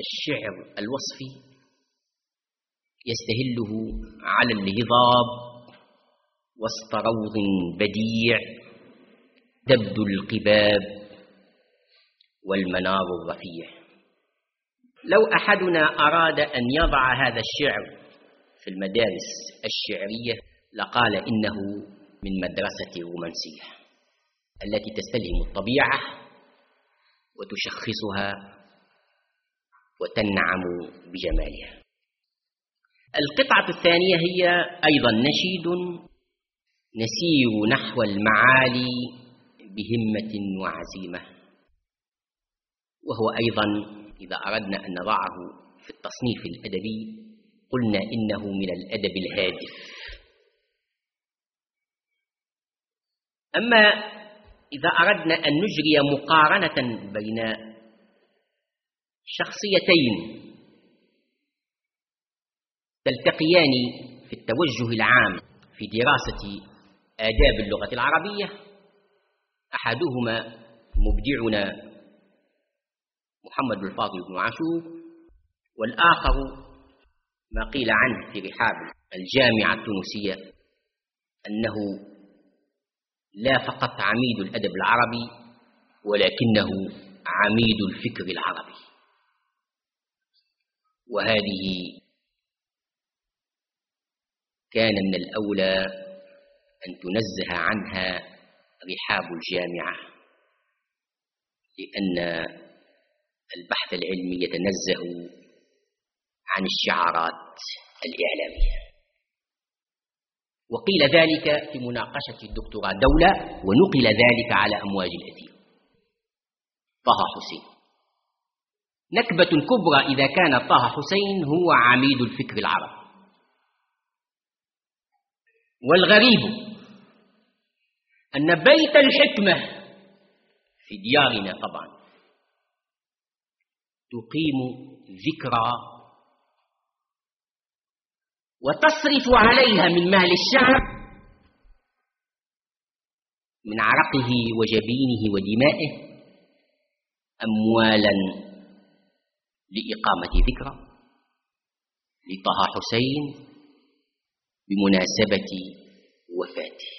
الشعر 0.00 0.54
الوصفي 0.78 1.30
يستهله 3.06 3.72
على 4.22 4.52
الهضاب 4.52 5.28
وسط 6.58 6.94
روض 6.94 7.36
بديع 7.78 8.38
تبدو 9.66 10.02
القباب 10.06 11.08
والمنار 12.42 13.06
الرفيع. 13.22 13.75
لو 15.06 15.26
أحدنا 15.36 15.80
أراد 15.80 16.40
أن 16.40 16.62
يضع 16.80 17.26
هذا 17.26 17.40
الشعر 17.40 17.98
في 18.64 18.70
المدارس 18.70 19.28
الشعرية 19.64 20.34
لقال 20.74 21.14
إنه 21.16 21.56
من 22.24 22.40
مدرسة 22.40 22.92
الرومانسية 22.96 23.66
التي 24.64 24.90
تستلهم 24.90 25.48
الطبيعة 25.48 26.00
وتشخصها 27.38 28.56
وتنعم 30.00 30.62
بجمالها. 31.12 31.82
القطعة 33.22 33.68
الثانية 33.78 34.16
هي 34.16 34.48
أيضا 34.64 35.10
نشيد 35.12 35.66
نسير 36.96 37.50
نحو 37.70 38.02
المعالي 38.02 38.88
بهمة 39.58 40.32
وعزيمة 40.62 41.20
وهو 43.02 43.30
أيضا 43.38 43.96
إذا 44.20 44.36
أردنا 44.46 44.86
أن 44.86 44.92
نضعه 45.02 45.36
في 45.84 45.90
التصنيف 45.90 46.40
الأدبي 46.46 47.26
قلنا 47.70 47.98
إنه 47.98 48.52
من 48.52 48.68
الأدب 48.76 49.14
الهادف. 49.16 49.70
أما 53.56 53.88
إذا 54.72 54.88
أردنا 54.88 55.34
أن 55.34 55.52
نجري 55.52 55.94
مقارنة 56.12 57.12
بين 57.12 57.54
شخصيتين 59.24 60.42
تلتقيان 63.04 63.72
في 64.28 64.32
التوجه 64.32 64.94
العام 64.94 65.38
في 65.76 65.86
دراسة 65.86 66.66
آداب 67.20 67.64
اللغة 67.64 67.92
العربية 67.92 68.50
أحدهما 69.74 70.66
مبدعنا 70.96 71.85
محمد 73.46 73.84
الفاضل 73.84 74.18
بن 74.28 74.36
عاشور 74.36 74.82
والآخر 75.78 76.36
ما 77.52 77.70
قيل 77.70 77.90
عنه 77.90 78.32
في 78.32 78.40
رحاب 78.40 78.74
الجامعة 79.14 79.74
التونسية 79.74 80.52
أنه 81.46 81.74
لا 83.34 83.58
فقط 83.66 84.00
عميد 84.00 84.38
الأدب 84.40 84.70
العربي 84.76 85.46
ولكنه 86.04 86.68
عميد 87.26 87.78
الفكر 87.90 88.24
العربي. 88.24 88.76
وهذه 91.10 92.00
كان 94.70 94.94
من 94.94 95.14
الأولى 95.14 95.86
أن 96.88 96.98
تنزه 97.00 97.58
عنها 97.60 98.18
رحاب 98.92 99.24
الجامعة 99.32 99.96
لأن 101.78 102.46
البحث 103.56 103.90
العلمي 103.92 104.36
يتنزه 104.44 105.30
عن 106.56 106.62
الشعارات 106.72 107.54
الإعلامية. 108.06 108.78
وقيل 110.70 111.02
ذلك 111.16 111.72
في 111.72 111.78
مناقشة 111.78 112.40
الدكتوراه 112.42 112.92
دولة 113.06 113.30
ونقل 113.66 114.06
ذلك 114.06 114.50
على 114.50 114.76
أمواج 114.82 115.10
الأثير 115.20 115.52
طه 117.04 117.20
حسين. 117.36 117.76
نكبة 119.12 119.44
كبرى 119.68 120.14
إذا 120.14 120.26
كان 120.26 120.68
طه 120.68 120.88
حسين 120.88 121.44
هو 121.44 121.70
عميد 121.72 122.20
الفكر 122.20 122.58
العربي 122.58 123.06
والغريب 125.90 126.66
أن 128.36 128.54
بيت 128.54 128.96
الحكمة 128.96 129.84
في 130.86 130.94
ديارنا 130.96 131.52
طبعا 131.52 131.95
تقيم 134.10 134.58
ذكرى. 135.26 135.70
وتصرف 138.60 139.26
عليها 139.34 139.88
من 139.88 140.10
مال 140.10 140.30
الشعب 140.40 140.96
من 143.66 143.80
عرقه 143.80 144.30
وجبينه 144.58 145.22
ودمائه 145.34 145.90
أموالا 147.44 148.14
لإقامة 149.74 150.34
ذكرى. 150.48 150.86
لطه 152.30 152.58
حسين 152.74 153.46
بمناسبة 154.68 155.50
وفاته. 156.38 156.92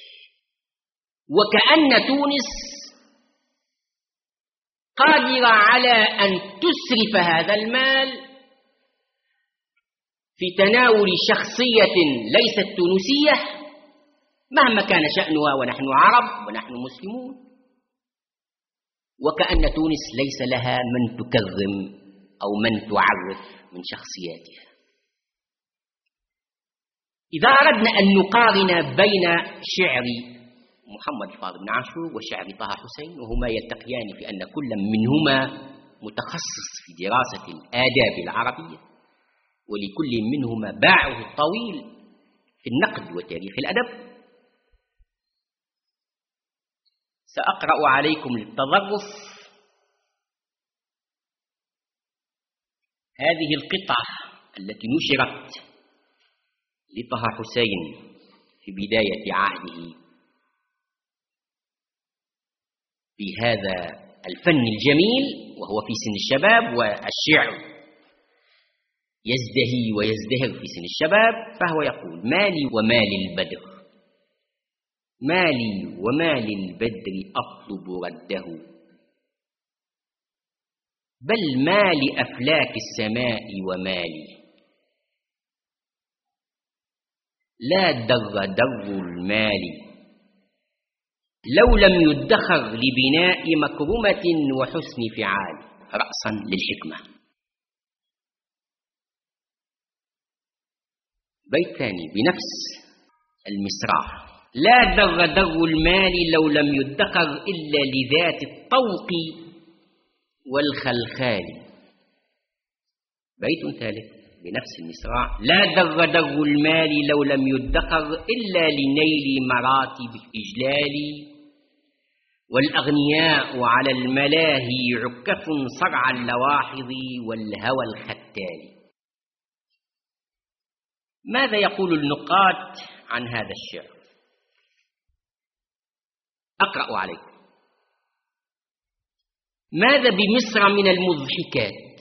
وكأن 1.29 2.07
تونس 2.07 2.76
قادرة 4.97 5.47
على 5.47 5.93
أن 5.93 6.39
تسرف 6.39 7.23
هذا 7.23 7.53
المال 7.53 8.27
في 10.37 10.45
تناول 10.57 11.09
شخصية 11.29 11.97
ليست 12.35 12.67
تونسية 12.77 13.57
مهما 14.51 14.81
كان 14.81 15.01
شأنها 15.15 15.53
ونحن 15.59 15.83
عرب 15.93 16.47
ونحن 16.47 16.73
مسلمون. 16.73 17.47
وكأن 19.25 19.61
تونس 19.61 20.03
ليس 20.17 20.49
لها 20.51 20.77
من 20.77 21.17
تكرم 21.17 21.73
أو 22.43 22.49
من 22.63 22.79
تعرف 22.79 23.41
من 23.73 23.81
شخصياتها. 23.83 24.67
إذا 27.33 27.49
أردنا 27.49 27.99
أن 27.99 28.05
نقارن 28.19 28.95
بين 28.95 29.23
شعر 29.63 30.03
محمد 30.95 31.35
الفاضل 31.35 31.59
بن 31.59 31.69
عاشور 31.69 32.15
وشعر 32.15 32.51
طه 32.59 32.75
حسين 32.83 33.19
وهما 33.19 33.47
يلتقيان 33.47 34.07
في 34.17 34.29
أن 34.29 34.39
كل 34.55 34.69
منهما 34.93 35.37
متخصص 36.01 36.69
في 36.85 37.03
دراسة 37.03 37.45
الآداب 37.47 38.15
العربية 38.23 38.77
ولكل 39.69 40.11
منهما 40.33 40.71
باعه 40.71 41.29
الطويل 41.29 41.97
في 42.61 42.69
النقد 42.69 43.15
وتاريخ 43.15 43.53
الأدب. 43.59 44.07
سأقرأ 47.25 47.87
عليكم 47.87 48.37
للتظرف 48.37 49.05
هذه 53.19 53.49
القطعة 53.59 54.05
التي 54.59 54.87
نشرت 54.87 55.49
لطه 56.97 57.23
حسين 57.37 58.11
في 58.61 58.71
بداية 58.71 59.33
عهده. 59.33 60.06
في 63.17 63.25
هذا 63.43 63.77
الفن 64.29 64.61
الجميل 64.73 65.25
وهو 65.59 65.77
في 65.87 65.93
سن 66.03 66.13
الشباب 66.21 66.63
والشعر 66.77 67.77
يزدهي 69.31 69.85
ويزدهر 69.97 70.59
في 70.59 70.67
سن 70.75 70.83
الشباب 70.91 71.33
فهو 71.59 71.81
يقول 71.81 72.29
مالي 72.29 72.65
ومال 72.73 73.09
البدر 73.21 73.77
مالي 75.21 75.97
ومال 75.99 76.47
البدر 76.53 77.15
أطلب 77.41 77.85
رده. 78.05 78.45
بل 81.21 81.63
مال 81.65 82.19
أفلاك 82.19 82.73
السماء 82.75 83.43
ومالي. 83.67 84.37
لا 87.59 87.91
در 87.91 88.45
در 88.45 88.91
المال 88.91 89.86
لو 91.45 91.77
لم 91.77 92.11
يدخر 92.11 92.61
لبناء 92.71 93.55
مكرمة 93.55 94.23
وحسن 94.59 95.01
فعال 95.17 95.55
رأسا 95.93 96.31
للحكمة. 96.49 97.17
بيت 101.51 101.77
ثاني 101.77 102.05
بنفس 102.15 102.51
المسرع 103.47 104.27
لا 104.55 104.95
در 104.95 105.25
در 105.25 105.63
المال 105.63 106.13
لو 106.33 106.47
لم 106.47 106.75
يدخر 106.75 107.31
إلا 107.31 107.79
لذات 107.93 108.43
الطوق 108.43 109.09
والخلخال. 110.53 111.43
بيت 113.37 113.79
ثالث. 113.79 114.16
بنفس 114.47 114.73
المسرع 114.79 115.37
لا 115.41 115.75
در 115.75 116.05
در 116.05 116.19
المال 116.19 117.07
لو 117.07 117.23
لم 117.23 117.47
يدخر 117.47 118.07
إلا 118.35 118.69
لنيل 118.69 119.47
مراتب 119.53 120.11
الإجلال. 120.21 120.95
والأغنياء 122.49 123.63
على 123.63 123.91
الملاهي 123.91 124.87
عكف 125.03 125.45
صرع 125.79 126.09
اللواحظ 126.09 126.89
والهوى 127.27 127.85
الختال. 127.93 128.77
ماذا 131.25 131.57
يقول 131.57 131.93
النقاد 131.93 132.75
عن 133.09 133.27
هذا 133.27 133.49
الشعر؟ 133.59 133.97
أقرأ 136.61 136.97
عليكم. 136.97 137.37
ماذا 139.71 140.09
بمصر 140.09 140.69
من 140.69 140.87
المضحكات؟ 140.87 141.97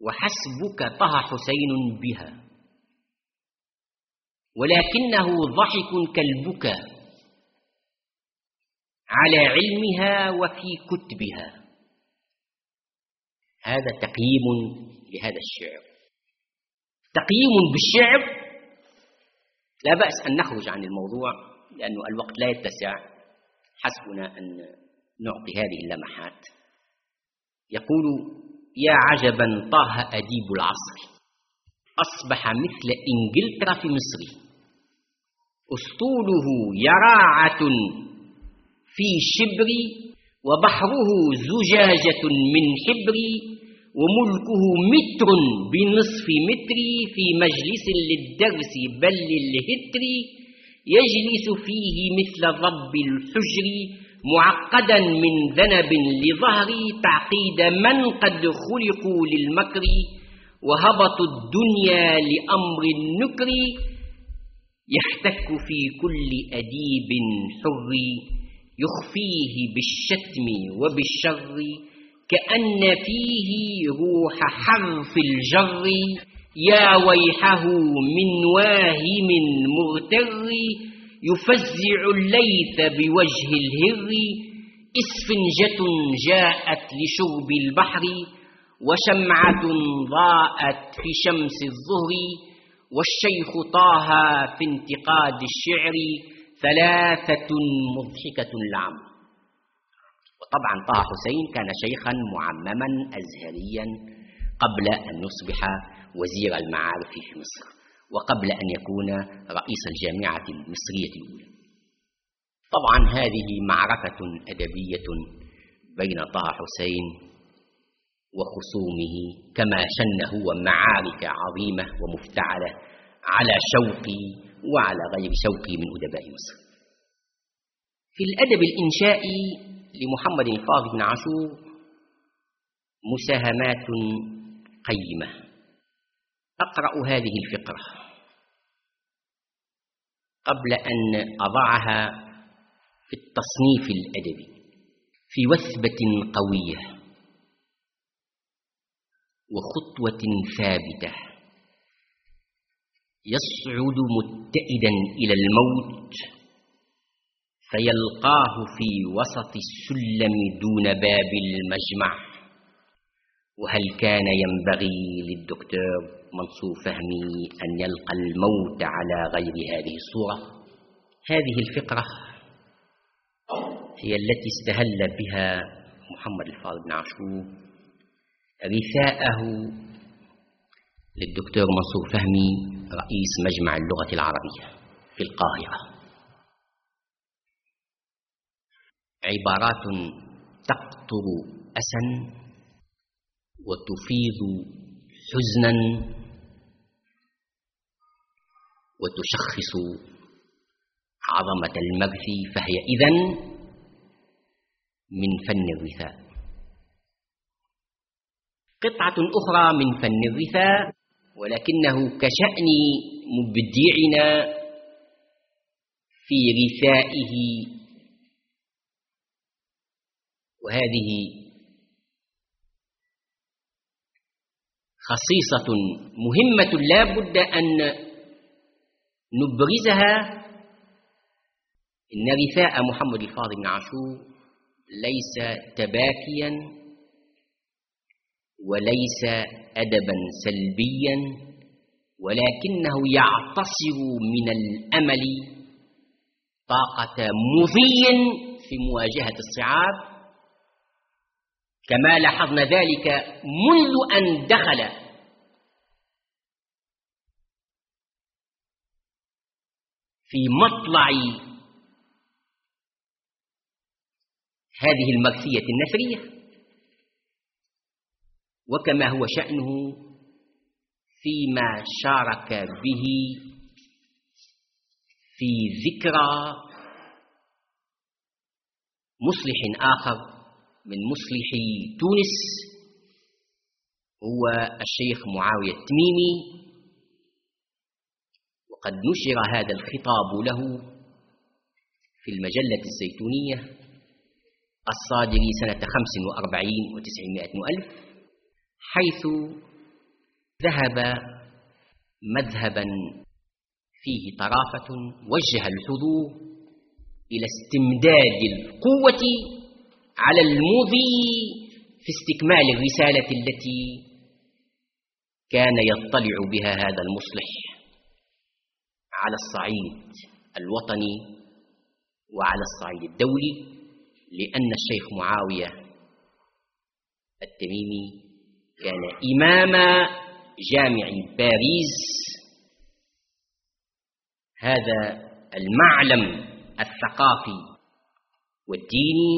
وحسبك 0.00 0.98
طه 0.98 1.20
حسين 1.20 2.00
بها. 2.02 2.44
ولكنه 4.56 5.26
ضحك 5.56 6.14
كالبكا 6.16 6.74
على 9.08 9.38
علمها 9.38 10.30
وفي 10.30 10.68
كتبها. 10.90 11.64
هذا 13.62 13.98
تقييم 14.00 14.44
لهذا 15.12 15.36
الشعر. 15.36 15.82
تقييم 17.14 17.54
بالشعر 17.72 18.40
لا 19.84 19.94
بأس 19.94 20.26
أن 20.26 20.36
نخرج 20.36 20.68
عن 20.68 20.84
الموضوع 20.84 21.32
لأن 21.76 21.92
الوقت 22.12 22.38
لا 22.38 22.48
يتسع. 22.48 23.10
حسبنا 23.80 24.38
أن 24.38 24.56
نعطي 25.20 25.52
هذه 25.56 25.78
اللمحات. 25.84 26.44
يقول 27.70 28.04
يا 28.76 28.92
عجبا 28.92 29.68
طه 29.72 29.92
أديب 30.18 30.46
العصر. 30.56 30.98
أصبح 32.04 32.52
مثل 32.64 32.88
إنجلترا 33.12 33.74
في 33.82 33.88
مصر. 33.88 34.20
أسطوله 35.76 36.46
يراعة 36.88 37.60
في 38.96 39.08
شبري 39.34 39.82
وبحره 40.46 41.08
زجاجة 41.50 42.22
من 42.54 42.64
حبري 42.84 43.32
وملكه 44.00 44.62
متر 44.92 45.28
بنصف 45.72 46.26
متر 46.50 46.78
في 47.14 47.24
مجلس 47.44 47.84
للدرس 48.10 48.72
بل 49.02 49.16
للهتر. 49.30 50.02
يجلس 50.96 51.46
فيه 51.66 51.96
مثل 52.18 52.42
ضب 52.62 52.92
الحجر 53.06 53.66
معقدا 54.36 54.98
من 55.00 55.34
ذنب 55.56 55.90
لظهري 56.24 56.82
تعقيد 57.02 57.60
من 57.82 58.04
قد 58.04 58.40
خلقوا 58.62 59.22
للمكر 59.32 59.82
وهبطوا 60.62 61.26
الدنيا 61.32 62.06
لأمر 62.30 62.82
النكر 62.96 63.48
يحتك 64.96 65.46
في 65.48 65.78
كل 66.02 66.30
أديب 66.52 67.10
حر 67.62 67.90
يخفيه 68.84 69.54
بالشتم 69.74 70.46
وبالشر 70.80 71.56
كأن 72.28 72.80
فيه 73.04 73.50
روح 74.00 74.36
حرف 74.40 75.14
الجر 75.16 75.84
يا 76.56 76.96
ويحه 76.96 77.64
من 78.16 78.30
واهم 78.56 79.28
مغتر 79.78 80.48
يفزع 81.22 82.00
الليث 82.14 82.76
بوجه 82.98 83.50
الهر 83.62 84.10
إسفنجة 85.00 85.80
جاءت 86.28 86.84
لشرب 86.98 87.48
البحر 87.64 88.02
وشمعة 88.86 89.62
ضاءت 90.16 90.94
في 90.94 91.10
شمس 91.24 91.58
الظهر 91.70 92.12
والشيخ 92.96 93.50
طه 93.72 94.08
في 94.56 94.64
انتقاد 94.64 95.38
الشعر 95.50 95.96
ثلاثة 96.62 97.48
مضحكة 97.96 98.52
لعم 98.72 98.96
وطبعا 100.40 100.74
طه 100.88 101.02
حسين 101.10 101.44
كان 101.54 101.68
شيخا 101.84 102.12
معمما 102.34 102.88
أزهريا 103.20 103.84
قبل 104.62 104.86
أن 105.10 105.16
يصبح 105.26 105.60
وزير 106.18 106.56
المعارف 106.56 107.08
في 107.10 107.38
مصر. 107.40 107.79
وقبل 108.14 108.50
أن 108.52 108.68
يكون 108.76 109.08
رئيس 109.58 109.82
الجامعة 109.92 110.46
المصرية 110.48 111.12
الأولى. 111.20 111.50
طبعا 112.76 112.98
هذه 113.18 113.48
معركة 113.68 114.18
أدبية 114.48 115.06
بين 115.98 116.18
طه 116.34 116.46
حسين 116.58 117.30
وخصومه 118.38 119.14
كما 119.54 119.80
شن 119.96 120.18
هو 120.34 120.46
معارك 120.64 121.24
عظيمة 121.24 121.84
ومفتعلة 122.00 122.70
على 123.24 123.54
شوقي 123.72 124.22
وعلى 124.74 125.02
غير 125.16 125.30
شوقي 125.44 125.76
من 125.76 125.88
أدباء 125.96 126.24
مصر. 126.34 126.56
في 128.14 128.24
الأدب 128.24 128.60
الإنشائي 128.70 129.40
لمحمد 130.00 130.48
الفاضل 130.48 130.92
بن 130.92 131.00
عاشور 131.00 131.70
مساهمات 133.12 133.86
قيمة. 134.88 135.28
أقرأ 136.60 137.06
هذه 137.06 137.32
الفقرة. 137.44 137.99
قبل 140.50 140.72
أن 140.72 141.36
أضعها 141.40 142.30
في 143.08 143.16
التصنيف 143.16 143.90
الأدبي 143.96 144.50
في 145.28 145.46
وثبة 145.46 146.00
قوية 146.38 147.00
وخطوة 149.54 150.22
ثابتة 150.58 151.14
يصعد 153.26 153.98
متئدا 154.16 154.92
إلى 155.18 155.34
الموت 155.40 156.14
فيلقاه 157.70 158.54
في 158.76 158.88
وسط 159.18 159.52
السلم 159.64 160.34
دون 160.60 160.84
باب 160.84 161.30
المجمع. 161.44 162.30
وهل 163.58 163.84
كان 164.00 164.26
ينبغي 164.42 164.98
للدكتور 165.28 166.19
منصور 166.34 166.74
فهمي 166.84 167.48
أن 167.64 167.80
يلقى 167.80 168.12
الموت 168.12 168.82
على 168.82 169.18
غير 169.34 169.54
هذه 169.74 169.94
الصورة. 170.02 170.36
هذه 171.30 171.56
الفقرة 171.58 172.04
هي 173.98 174.12
التي 174.16 174.48
استهل 174.54 175.16
بها 175.18 175.62
محمد 176.12 176.46
الفاضل 176.46 176.82
بن 176.84 176.92
عاشور 176.92 177.44
رثاءه 178.64 179.40
للدكتور 181.16 181.64
منصور 181.78 182.12
فهمي 182.12 182.50
رئيس 182.92 183.32
مجمع 183.46 183.76
اللغة 183.76 184.12
العربية 184.12 184.66
في 185.16 185.22
القاهرة. 185.22 185.90
عبارات 189.24 189.84
تقطر 190.68 191.24
أسا 191.76 192.02
وتفيض 193.66 194.40
حزنا 195.30 195.72
وتشخص 199.00 199.72
عظمة 201.28 201.74
المغث 201.84 202.26
فهي 202.54 202.76
إذن 202.92 203.16
من 205.10 205.30
فن 205.48 205.66
الرثاء. 205.76 206.20
قطعة 208.82 209.16
أخرى 209.38 209.78
من 209.78 210.02
فن 210.02 210.20
الرثاء 210.30 210.94
ولكنه 211.36 212.18
كشأن 212.18 212.68
مبدعنا 213.36 214.54
في 216.26 216.38
رثائه. 216.60 217.34
وهذه 220.64 221.10
خصيصة 225.08 225.68
مهمة 226.26 226.80
لا 226.80 227.04
بد 227.04 227.36
أن 227.36 228.09
نبرزها 229.34 230.40
إن 232.14 232.26
رثاء 232.42 232.82
محمد 232.82 233.22
الفاضل 233.22 233.56
بن 233.56 233.66
عاشور 233.66 234.30
ليس 235.02 235.58
تباكيا 235.76 236.50
وليس 238.68 239.46
أدبا 239.76 240.16
سلبيا 240.44 241.16
ولكنه 242.20 242.96
يعتصر 243.14 243.98
من 244.34 244.48
الأمل 244.48 245.22
طاقة 246.68 247.26
مضي 247.56 248.02
في 248.68 248.76
مواجهة 248.78 249.36
الصعاب. 249.38 250.10
كما 251.88 252.18
لاحظنا 252.18 252.62
ذلك 252.64 253.06
منذ 253.44 253.94
أن 254.16 254.46
دخل 254.46 254.99
في 260.30 260.38
مطلع 260.48 261.08
هذه 264.80 265.10
المرثية 265.16 265.66
النثرية. 265.72 266.40
وكما 268.68 269.08
هو 269.08 269.26
شأنه 269.36 269.92
فيما 271.22 271.84
شارك 272.02 272.68
به 272.68 273.04
في 275.36 275.50
ذكرى 275.86 276.54
مصلح 279.20 279.80
آخر 279.80 280.16
من 280.86 280.96
مصلحي 281.10 281.96
تونس 282.00 282.34
هو 284.22 284.48
الشيخ 284.80 285.28
معاوية 285.28 285.72
التميمي. 285.72 286.69
وقد 288.80 288.92
نشر 288.92 289.56
هذا 289.56 289.72
الخطاب 289.74 290.30
له 290.44 290.78
في 292.22 292.30
المجلة 292.32 292.82
الزيتونية 292.90 293.76
الصادر 294.92 295.42
سنة 295.60 295.80
خمس 295.80 296.12
وأربعين 296.26 296.84
وتسعمائة 296.94 297.54
ألف 297.70 297.86
حيث 298.92 299.26
ذهب 300.62 301.14
مذهبا 302.36 302.84
فيه 304.02 304.36
طرافة 304.38 304.88
وجه 305.32 305.66
الحضور 305.66 306.26
إلى 307.32 307.46
استمداد 307.52 308.40
القوة 308.52 309.22
على 310.18 310.40
المضي 310.40 311.14
في 312.02 312.10
استكمال 312.16 312.66
الرسالة 312.76 313.28
التي 313.38 314.10
كان 315.50 315.76
يطلع 315.92 316.36
بها 316.52 316.72
هذا 316.72 317.02
المصلح. 317.06 317.69
على 319.22 319.34
الصعيد 319.42 320.12
الوطني 320.56 321.14
وعلى 322.34 322.62
الصعيد 322.70 323.10
الدولي 323.10 323.52
لأن 324.32 324.70
الشيخ 324.78 325.12
معاوية 325.18 325.90
التميمي 327.42 328.06
كان 328.84 329.02
إمام 329.34 329.72
جامع 330.72 331.06
باريس. 331.38 331.96
هذا 334.58 335.30
المعلم 335.54 336.44
الثقافي 336.80 337.60
والديني 338.68 339.34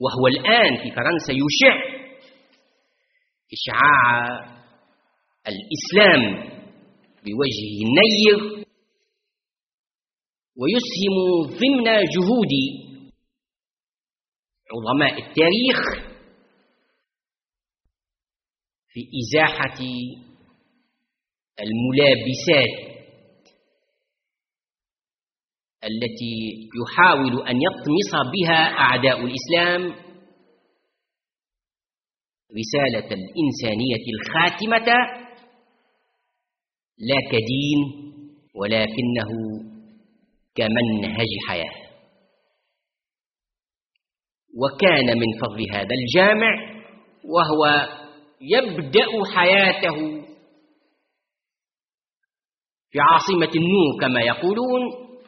وهو 0.00 0.26
الآن 0.26 0.76
في 0.76 0.90
فرنسا 0.90 1.32
يشع 1.32 1.98
إشعاع 3.52 4.38
الإسلام 5.48 6.34
بوجهه 7.24 7.76
النير. 7.86 8.57
ويسهم 10.58 11.14
ضمن 11.58 11.84
جهود 11.84 12.52
عظماء 14.72 15.12
التاريخ 15.12 16.08
في 18.88 19.00
إزاحة 19.20 19.78
الملابسات 21.60 22.88
التي 25.84 26.68
يحاول 26.80 27.48
أن 27.48 27.56
يطمس 27.56 28.12
بها 28.32 28.62
أعداء 28.78 29.20
الإسلام 29.24 29.82
رسالة 32.60 33.08
الإنسانية 33.14 34.04
الخاتمة 34.14 34.86
لا 36.98 37.16
كدين 37.30 38.08
ولكنه 38.54 39.30
كمنهج 40.58 41.28
حياة. 41.48 41.88
وكان 44.62 45.18
من 45.18 45.26
فضل 45.40 45.66
هذا 45.72 45.94
الجامع 46.02 46.82
وهو 47.24 47.88
يبدأ 48.40 49.06
حياته 49.34 49.96
في 52.90 52.98
عاصمة 53.00 53.52
النور 53.56 54.00
كما 54.00 54.20
يقولون 54.20 54.80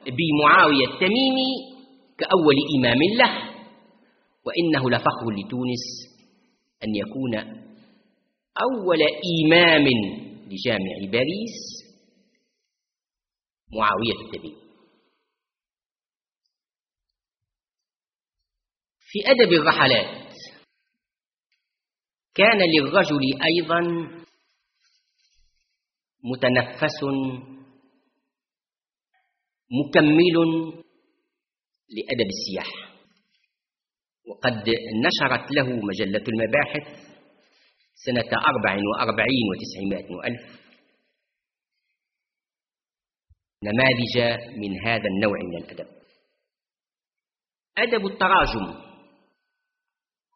بمعاوية 0.07 0.87
التميمي 0.95 1.53
كأول 2.19 2.55
إمام 2.79 2.99
له. 3.19 3.51
وإنه 4.47 4.91
لفخر 4.91 5.31
لتونس 5.31 5.85
أن 6.85 6.95
يكون 6.95 7.35
أول 8.63 8.99
إمام 9.45 9.87
لجامع 10.47 11.11
باريس 11.13 11.59
معاوية 13.73 14.27
التميمي 14.27 14.70
في 19.13 19.19
أدب 19.27 19.53
الرحلات. 19.53 20.31
كان 22.35 22.59
للرجل 22.59 23.21
أيضا 23.45 23.81
متنفس 26.25 27.05
مكمل 29.71 30.37
لأدب 31.89 32.29
السياحة 32.37 32.91
وقد 34.27 34.71
نشرت 35.05 35.53
له 35.53 35.69
مجلة 35.69 36.25
المباحث 36.29 37.11
سنة 37.95 38.31
أربع 38.39 38.79
وأربعين 38.89 39.45
وتسعمائة 39.51 40.15
وألف 40.17 40.61
نماذج 43.65 44.17
من 44.59 44.81
هذا 44.87 45.09
النوع 45.09 45.39
من 45.43 45.57
الأدب. 45.57 45.89
أدب 47.79 48.07
التراجم. 48.07 48.90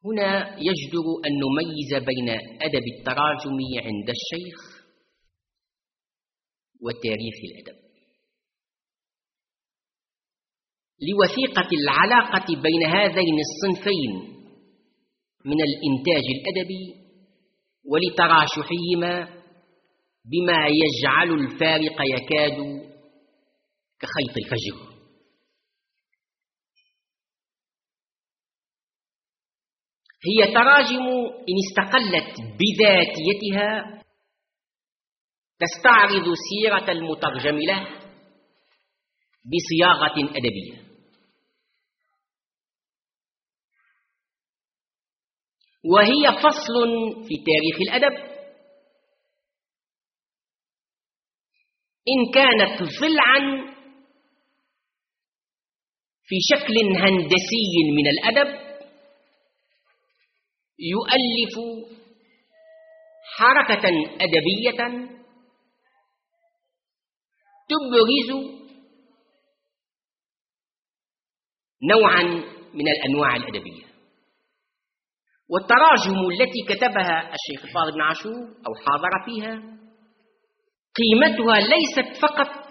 هنا 0.05 0.57
يجدر 0.59 1.07
أن 1.27 1.33
نميز 1.45 2.05
بين 2.05 2.29
أدب 2.63 2.85
التراجم 2.99 3.59
عند 3.85 4.11
الشيخ 4.11 4.85
وتاريخ 6.81 7.35
الأدب. 7.45 7.85
لوثيقة 11.09 11.69
العلاقة 11.73 12.47
بين 12.63 12.87
هذين 12.87 13.37
الصنفين 13.47 14.13
من 15.45 15.59
الإنتاج 15.69 16.25
الأدبي 16.37 16.95
ولتراشحهما 17.85 19.45
بما 20.25 20.67
يجعل 20.69 21.31
الفارق 21.41 21.97
يكاد 22.15 22.57
كخيط 24.01 24.37
الفجر. 24.37 24.94
هي 30.27 30.55
تراجم 30.55 31.07
إن 31.49 31.57
استقلت 31.65 32.41
بذاتيتها 32.41 34.03
تستعرض 35.59 36.35
سيرة 36.51 36.91
المترجم 36.91 37.59
له 37.59 37.89
بصياغة 39.45 40.37
أدبية. 40.37 40.85
وهي 45.85 46.43
فصل 46.43 46.75
في 47.29 47.35
تاريخ 47.37 47.77
الأدب. 47.81 48.35
إن 52.09 52.33
كانت 52.35 52.83
ضلعا 52.83 53.75
في 56.25 56.37
شكل 56.51 56.75
هندسي 56.97 57.67
من 57.97 58.07
الأدب 58.09 58.64
يؤلف 60.79 61.85
حركة 63.37 63.89
أدبية 64.21 65.09
تبرز 67.69 68.31
نوعا 71.91 72.23
من 72.75 72.89
الأنواع 72.89 73.37
الأدبية. 73.37 73.85
والتراجم 75.51 76.31
التي 76.31 76.63
كتبها 76.69 77.35
الشيخ 77.35 77.65
الفاضل 77.65 77.93
بن 77.93 78.01
عاشور 78.01 78.33
أو 78.67 78.75
حاضر 78.75 79.11
فيها 79.27 79.55
قيمتها 80.97 81.61
ليست 81.61 82.21
فقط 82.23 82.65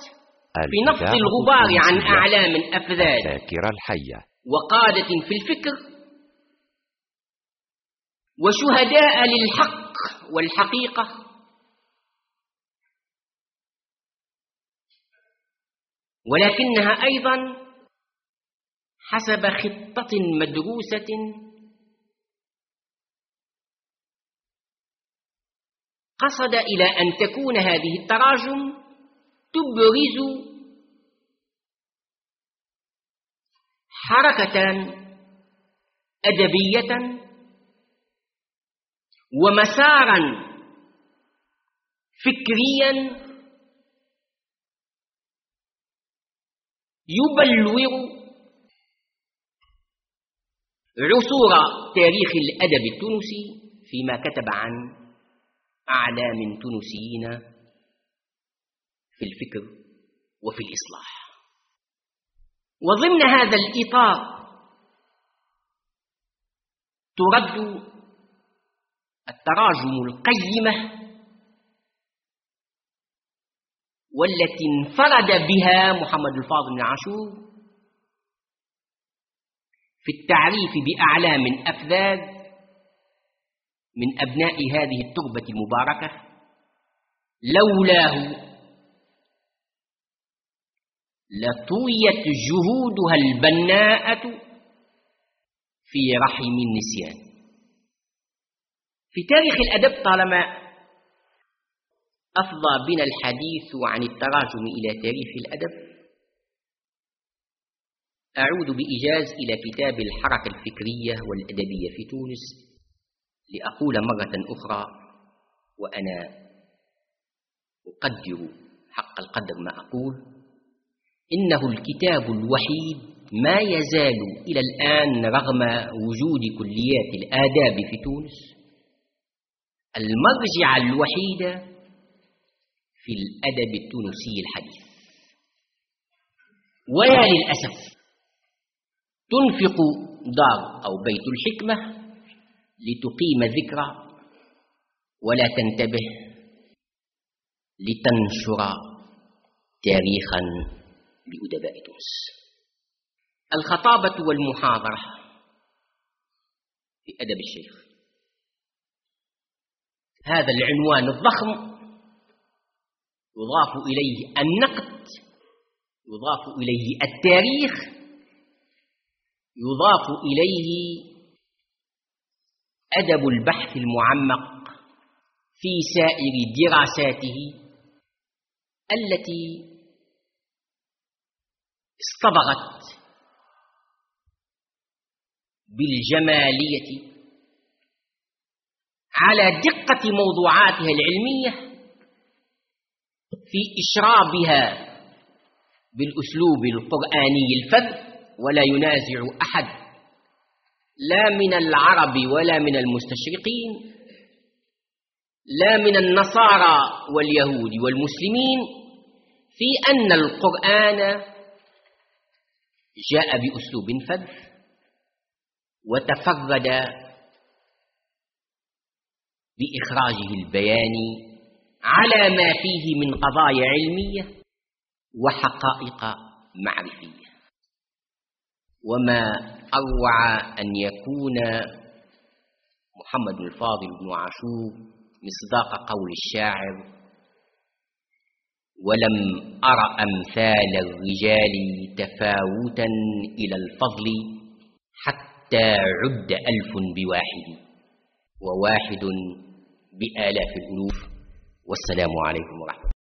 في 0.71 0.77
نفض 0.87 1.15
الغبار 1.15 1.79
عن 1.85 2.01
أعلام 2.01 2.73
أفذاذ 2.73 3.23
ذاكرة 3.27 3.69
الحية. 3.73 4.25
وقادة 4.53 5.07
في 5.27 5.35
الفكر 5.35 5.92
وشهداء 8.39 9.23
للحق 9.27 9.93
والحقيقة. 10.31 11.23
ولكنها 16.25 17.03
أيضا 17.03 17.63
حسب 18.99 19.47
خطة 19.47 20.09
مدروسة 20.39 21.07
قصد 26.19 26.55
إلى 26.55 26.83
أن 26.83 27.17
تكون 27.19 27.57
هذه 27.57 27.99
التراجم 28.01 28.73
تبرز 29.53 30.17
حركة 33.89 34.59
أدبية 36.25 37.12
ومسارا 39.33 40.19
فكريا 42.23 43.23
يبلور 47.07 48.13
عصور 50.97 51.51
تاريخ 51.95 52.31
الأدب 52.43 52.83
التونسي 52.93 53.43
فيما 53.85 54.15
كتب 54.17 54.47
عن 54.47 54.71
أعلام 55.89 56.59
تونسيين 56.61 57.53
في 59.17 59.25
الفكر 59.25 59.63
وفي 60.41 60.59
الإصلاح. 60.59 61.23
وضمن 62.81 63.21
هذا 63.21 63.57
الإطار 63.57 64.33
ترد 67.17 67.92
التراجم 69.29 69.93
القيمة 70.07 71.03
والتي 74.15 74.65
انفرد 74.79 75.47
بها 75.47 75.93
محمد 75.93 76.33
الفاضل 76.43 76.75
بن 76.75 76.81
عاشور 76.81 77.43
في 80.03 80.11
التعريف 80.21 80.71
بأعلام 80.85 81.67
أفذاذ 81.67 82.33
من 83.97 84.21
أبناء 84.21 84.55
هذه 84.71 85.01
التربة 85.07 85.47
المباركة 85.49 86.21
لولاه 87.43 88.43
لطويت 91.29 92.25
جهودها 92.47 93.15
البناءة 93.15 94.39
في 95.85 95.99
رحم 96.27 96.43
النسيان. 96.43 97.32
في 99.13 99.21
تاريخ 99.23 99.55
الأدب 99.65 100.03
طالما 100.03 100.41
أفضى 102.37 102.73
بنا 102.87 103.03
الحديث 103.03 103.69
عن 103.83 104.03
التراجم 104.03 104.65
إلى 104.77 105.01
تاريخ 105.01 105.29
الأدب. 105.41 105.73
أعود 108.37 108.77
بإيجاز 108.77 109.33
إلى 109.33 109.55
كتاب 109.65 109.99
الحركة 109.99 110.47
الفكرية 110.47 111.15
والأدبية 111.27 111.89
في 111.95 112.03
تونس 112.11 112.43
لأقول 113.53 113.95
مرة 113.95 114.33
أخرى 114.55 114.85
وأنا 115.77 116.43
أقدر 117.87 118.49
حق 118.91 119.19
القدر 119.19 119.57
ما 119.65 119.71
أقول. 119.79 120.13
إنه 121.33 121.69
الكتاب 121.69 122.31
الوحيد 122.37 122.97
ما 123.31 123.59
يزال 123.59 124.19
إلى 124.47 124.59
الآن 124.59 125.25
رغم 125.25 125.61
وجود 126.07 126.41
كليات 126.57 127.09
الآداب 127.13 127.89
في 127.89 127.97
تونس. 128.03 128.62
المرجع 129.97 130.77
الوحيد 130.77 131.41
في 133.03 133.11
الأدب 133.11 133.71
التونسي 133.83 134.35
الحديث. 134.43 134.93
ويا 136.97 137.21
للأسف 137.33 137.93
تنفق 139.31 139.77
دار 140.25 140.85
أو 140.85 141.03
بيت 141.03 141.25
الحكمة 141.33 141.75
لتقيم 142.79 143.43
ذكرى 143.43 143.87
ولا 145.21 145.47
تنتبه 145.57 146.05
لتنشر 147.79 148.73
تاريخا 149.83 150.41
لأدباء 151.27 151.73
تونس. 151.85 152.09
الخطابة 153.53 154.27
والمحاضرة 154.27 154.97
في 157.05 157.11
أدب 157.21 157.37
الشيخ. 157.39 157.92
هذا 160.25 160.47
العنوان 160.57 161.17
الضخم 161.17 161.73
يضاف 163.37 163.83
إليه 163.87 164.41
النقد 164.41 165.07
يضاف 166.07 166.57
إليه 166.57 166.95
التاريخ 167.03 167.93
يضاف 169.57 170.07
إليه 170.23 171.13
أدب 172.97 173.27
البحث 173.27 173.77
المعمق 173.77 174.69
في 175.55 175.69
سائر 175.95 176.33
دراساته 176.59 177.35
التي 178.91 179.73
اصطبغت 182.01 182.83
بالجمالية 185.67 187.12
على 189.21 189.61
دقة 189.61 190.11
موضوعاتها 190.11 190.89
العلمية 190.95 191.73
في 193.31 193.59
إشرابها 193.83 194.87
بالأسلوب 195.97 196.65
القرآني 196.73 197.47
الفذ 197.63 197.97
ولا 198.39 198.61
ينازع 198.67 199.35
أحد 199.41 199.65
لا 201.09 201.29
من 201.37 201.53
العرب 201.53 202.15
ولا 202.31 202.59
من 202.59 202.75
المستشرقين 202.75 203.93
لا 205.61 205.77
من 205.77 205.97
النصارى 205.97 206.79
واليهود 207.15 207.71
والمسلمين 207.83 208.59
في 209.57 209.91
أن 209.91 210.11
القرآن 210.11 211.21
جاء 213.11 213.37
بأسلوب 213.37 213.87
فذ 214.07 214.27
وتفرد 215.85 216.67
بإخراجه 219.59 220.29
البياني 220.45 221.09
على 221.83 222.35
ما 222.35 222.49
فيه 222.61 222.85
من 222.99 223.15
قضايا 223.15 223.65
علمية 223.69 224.43
وحقائق 225.23 226.17
معرفية. 226.65 227.23
وما 228.89 229.21
أروع 229.73 230.39
أن 230.59 230.75
يكون 230.75 231.37
محمد 232.99 233.39
الفاضل 233.41 233.87
بن 234.01 234.11
عاشور 234.11 234.71
مصداق 235.27 235.89
قول 235.89 236.09
الشاعر 236.11 236.93
ولم 238.85 239.15
أر 239.63 239.79
أمثال 240.05 240.71
الرجال 240.85 241.53
تفاوتا 241.97 242.85
إلى 243.39 243.55
الفضل 243.55 244.05
حتى 245.05 245.71
عد 245.73 246.31
ألف 246.31 246.71
بواحد 246.95 247.72
وواحد 248.45 249.03
بآلاف 249.99 250.51
الألوف. 250.57 250.97
والسلام 251.69 252.11
عليكم 252.27 252.61
ورحمة 252.61 252.81
الله. 252.83 252.92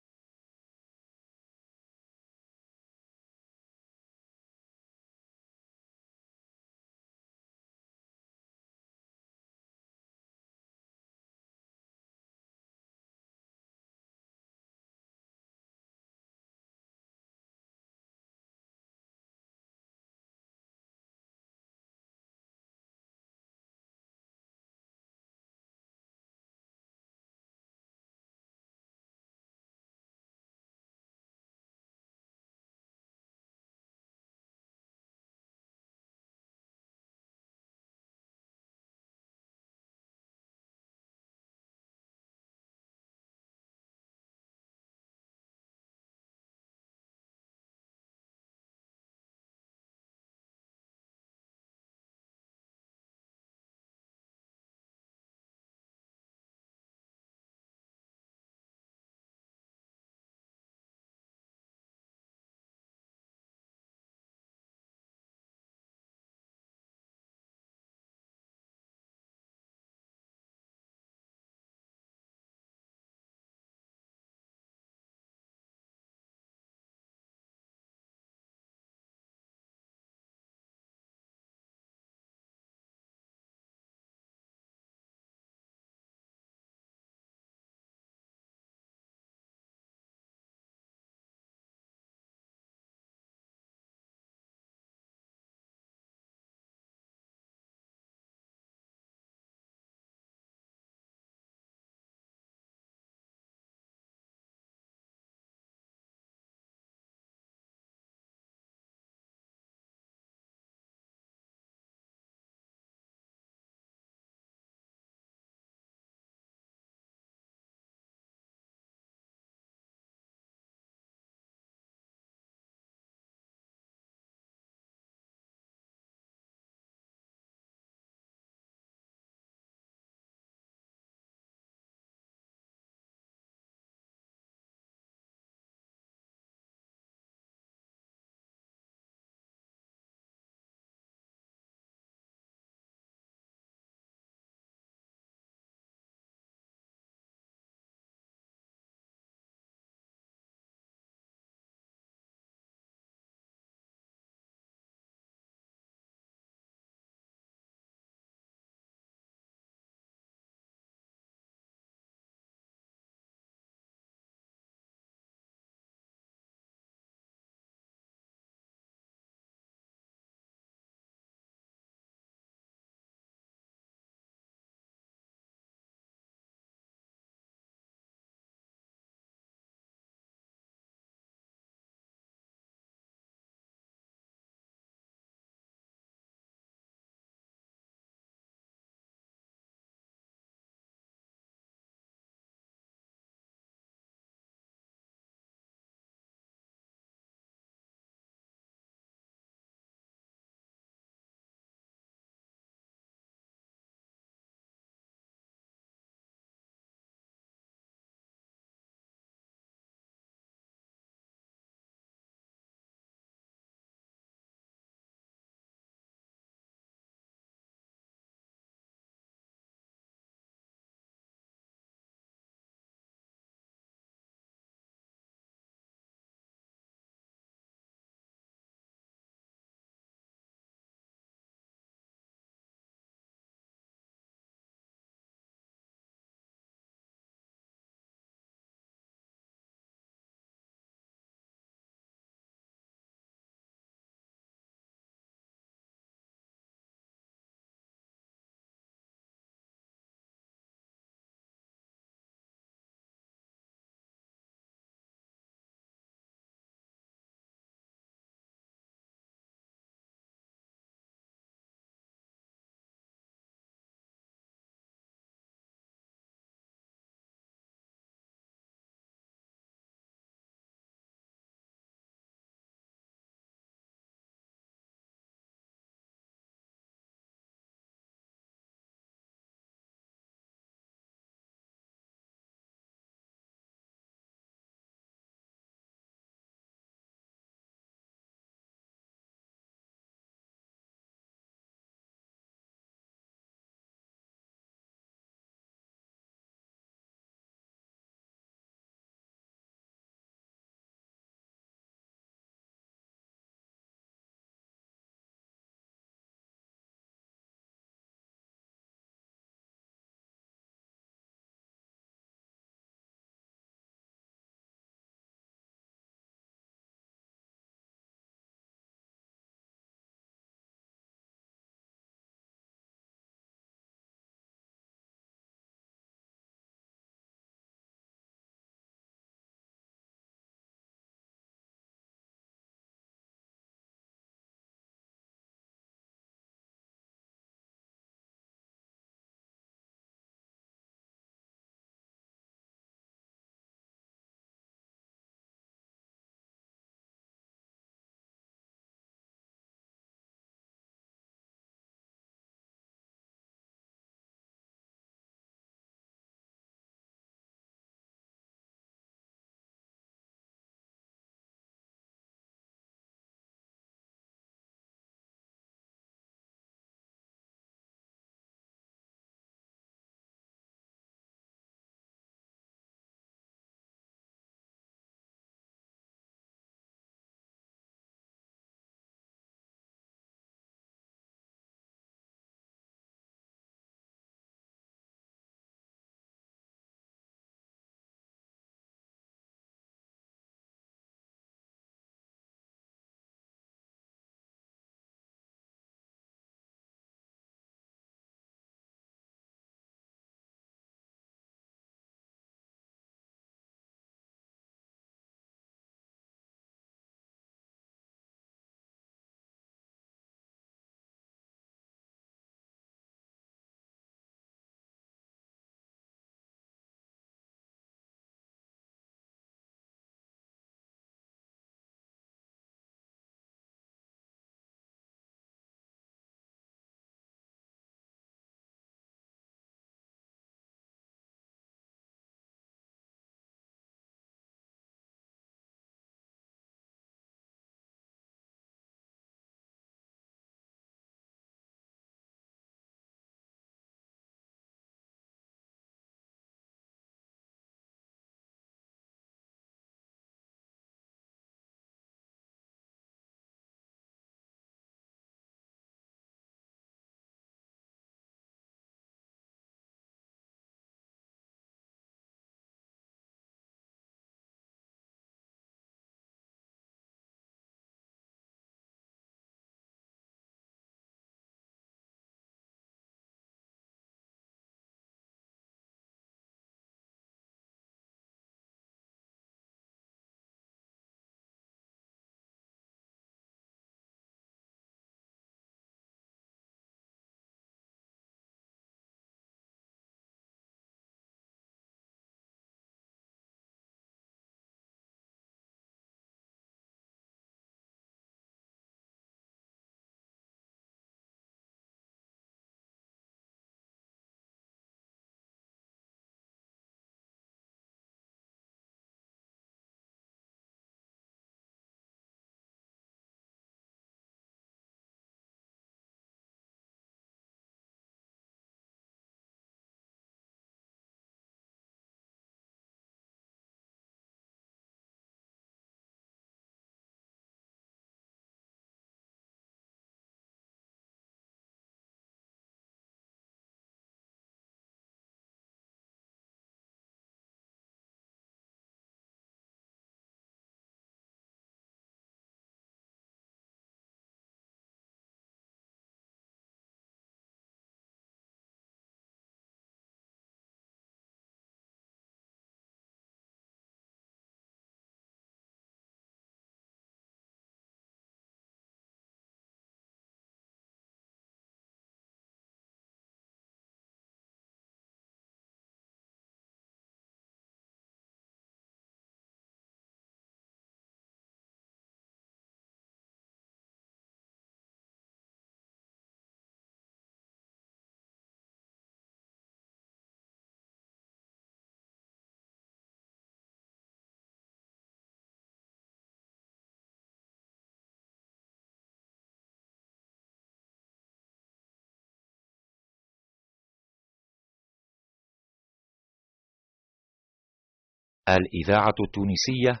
الإذاعة 598.56 599.14
التونسية 599.26 600.00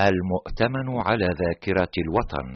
المؤتمن 0.00 1.00
على 1.06 1.26
ذاكرة 1.26 1.90
الوطن. 1.98 2.46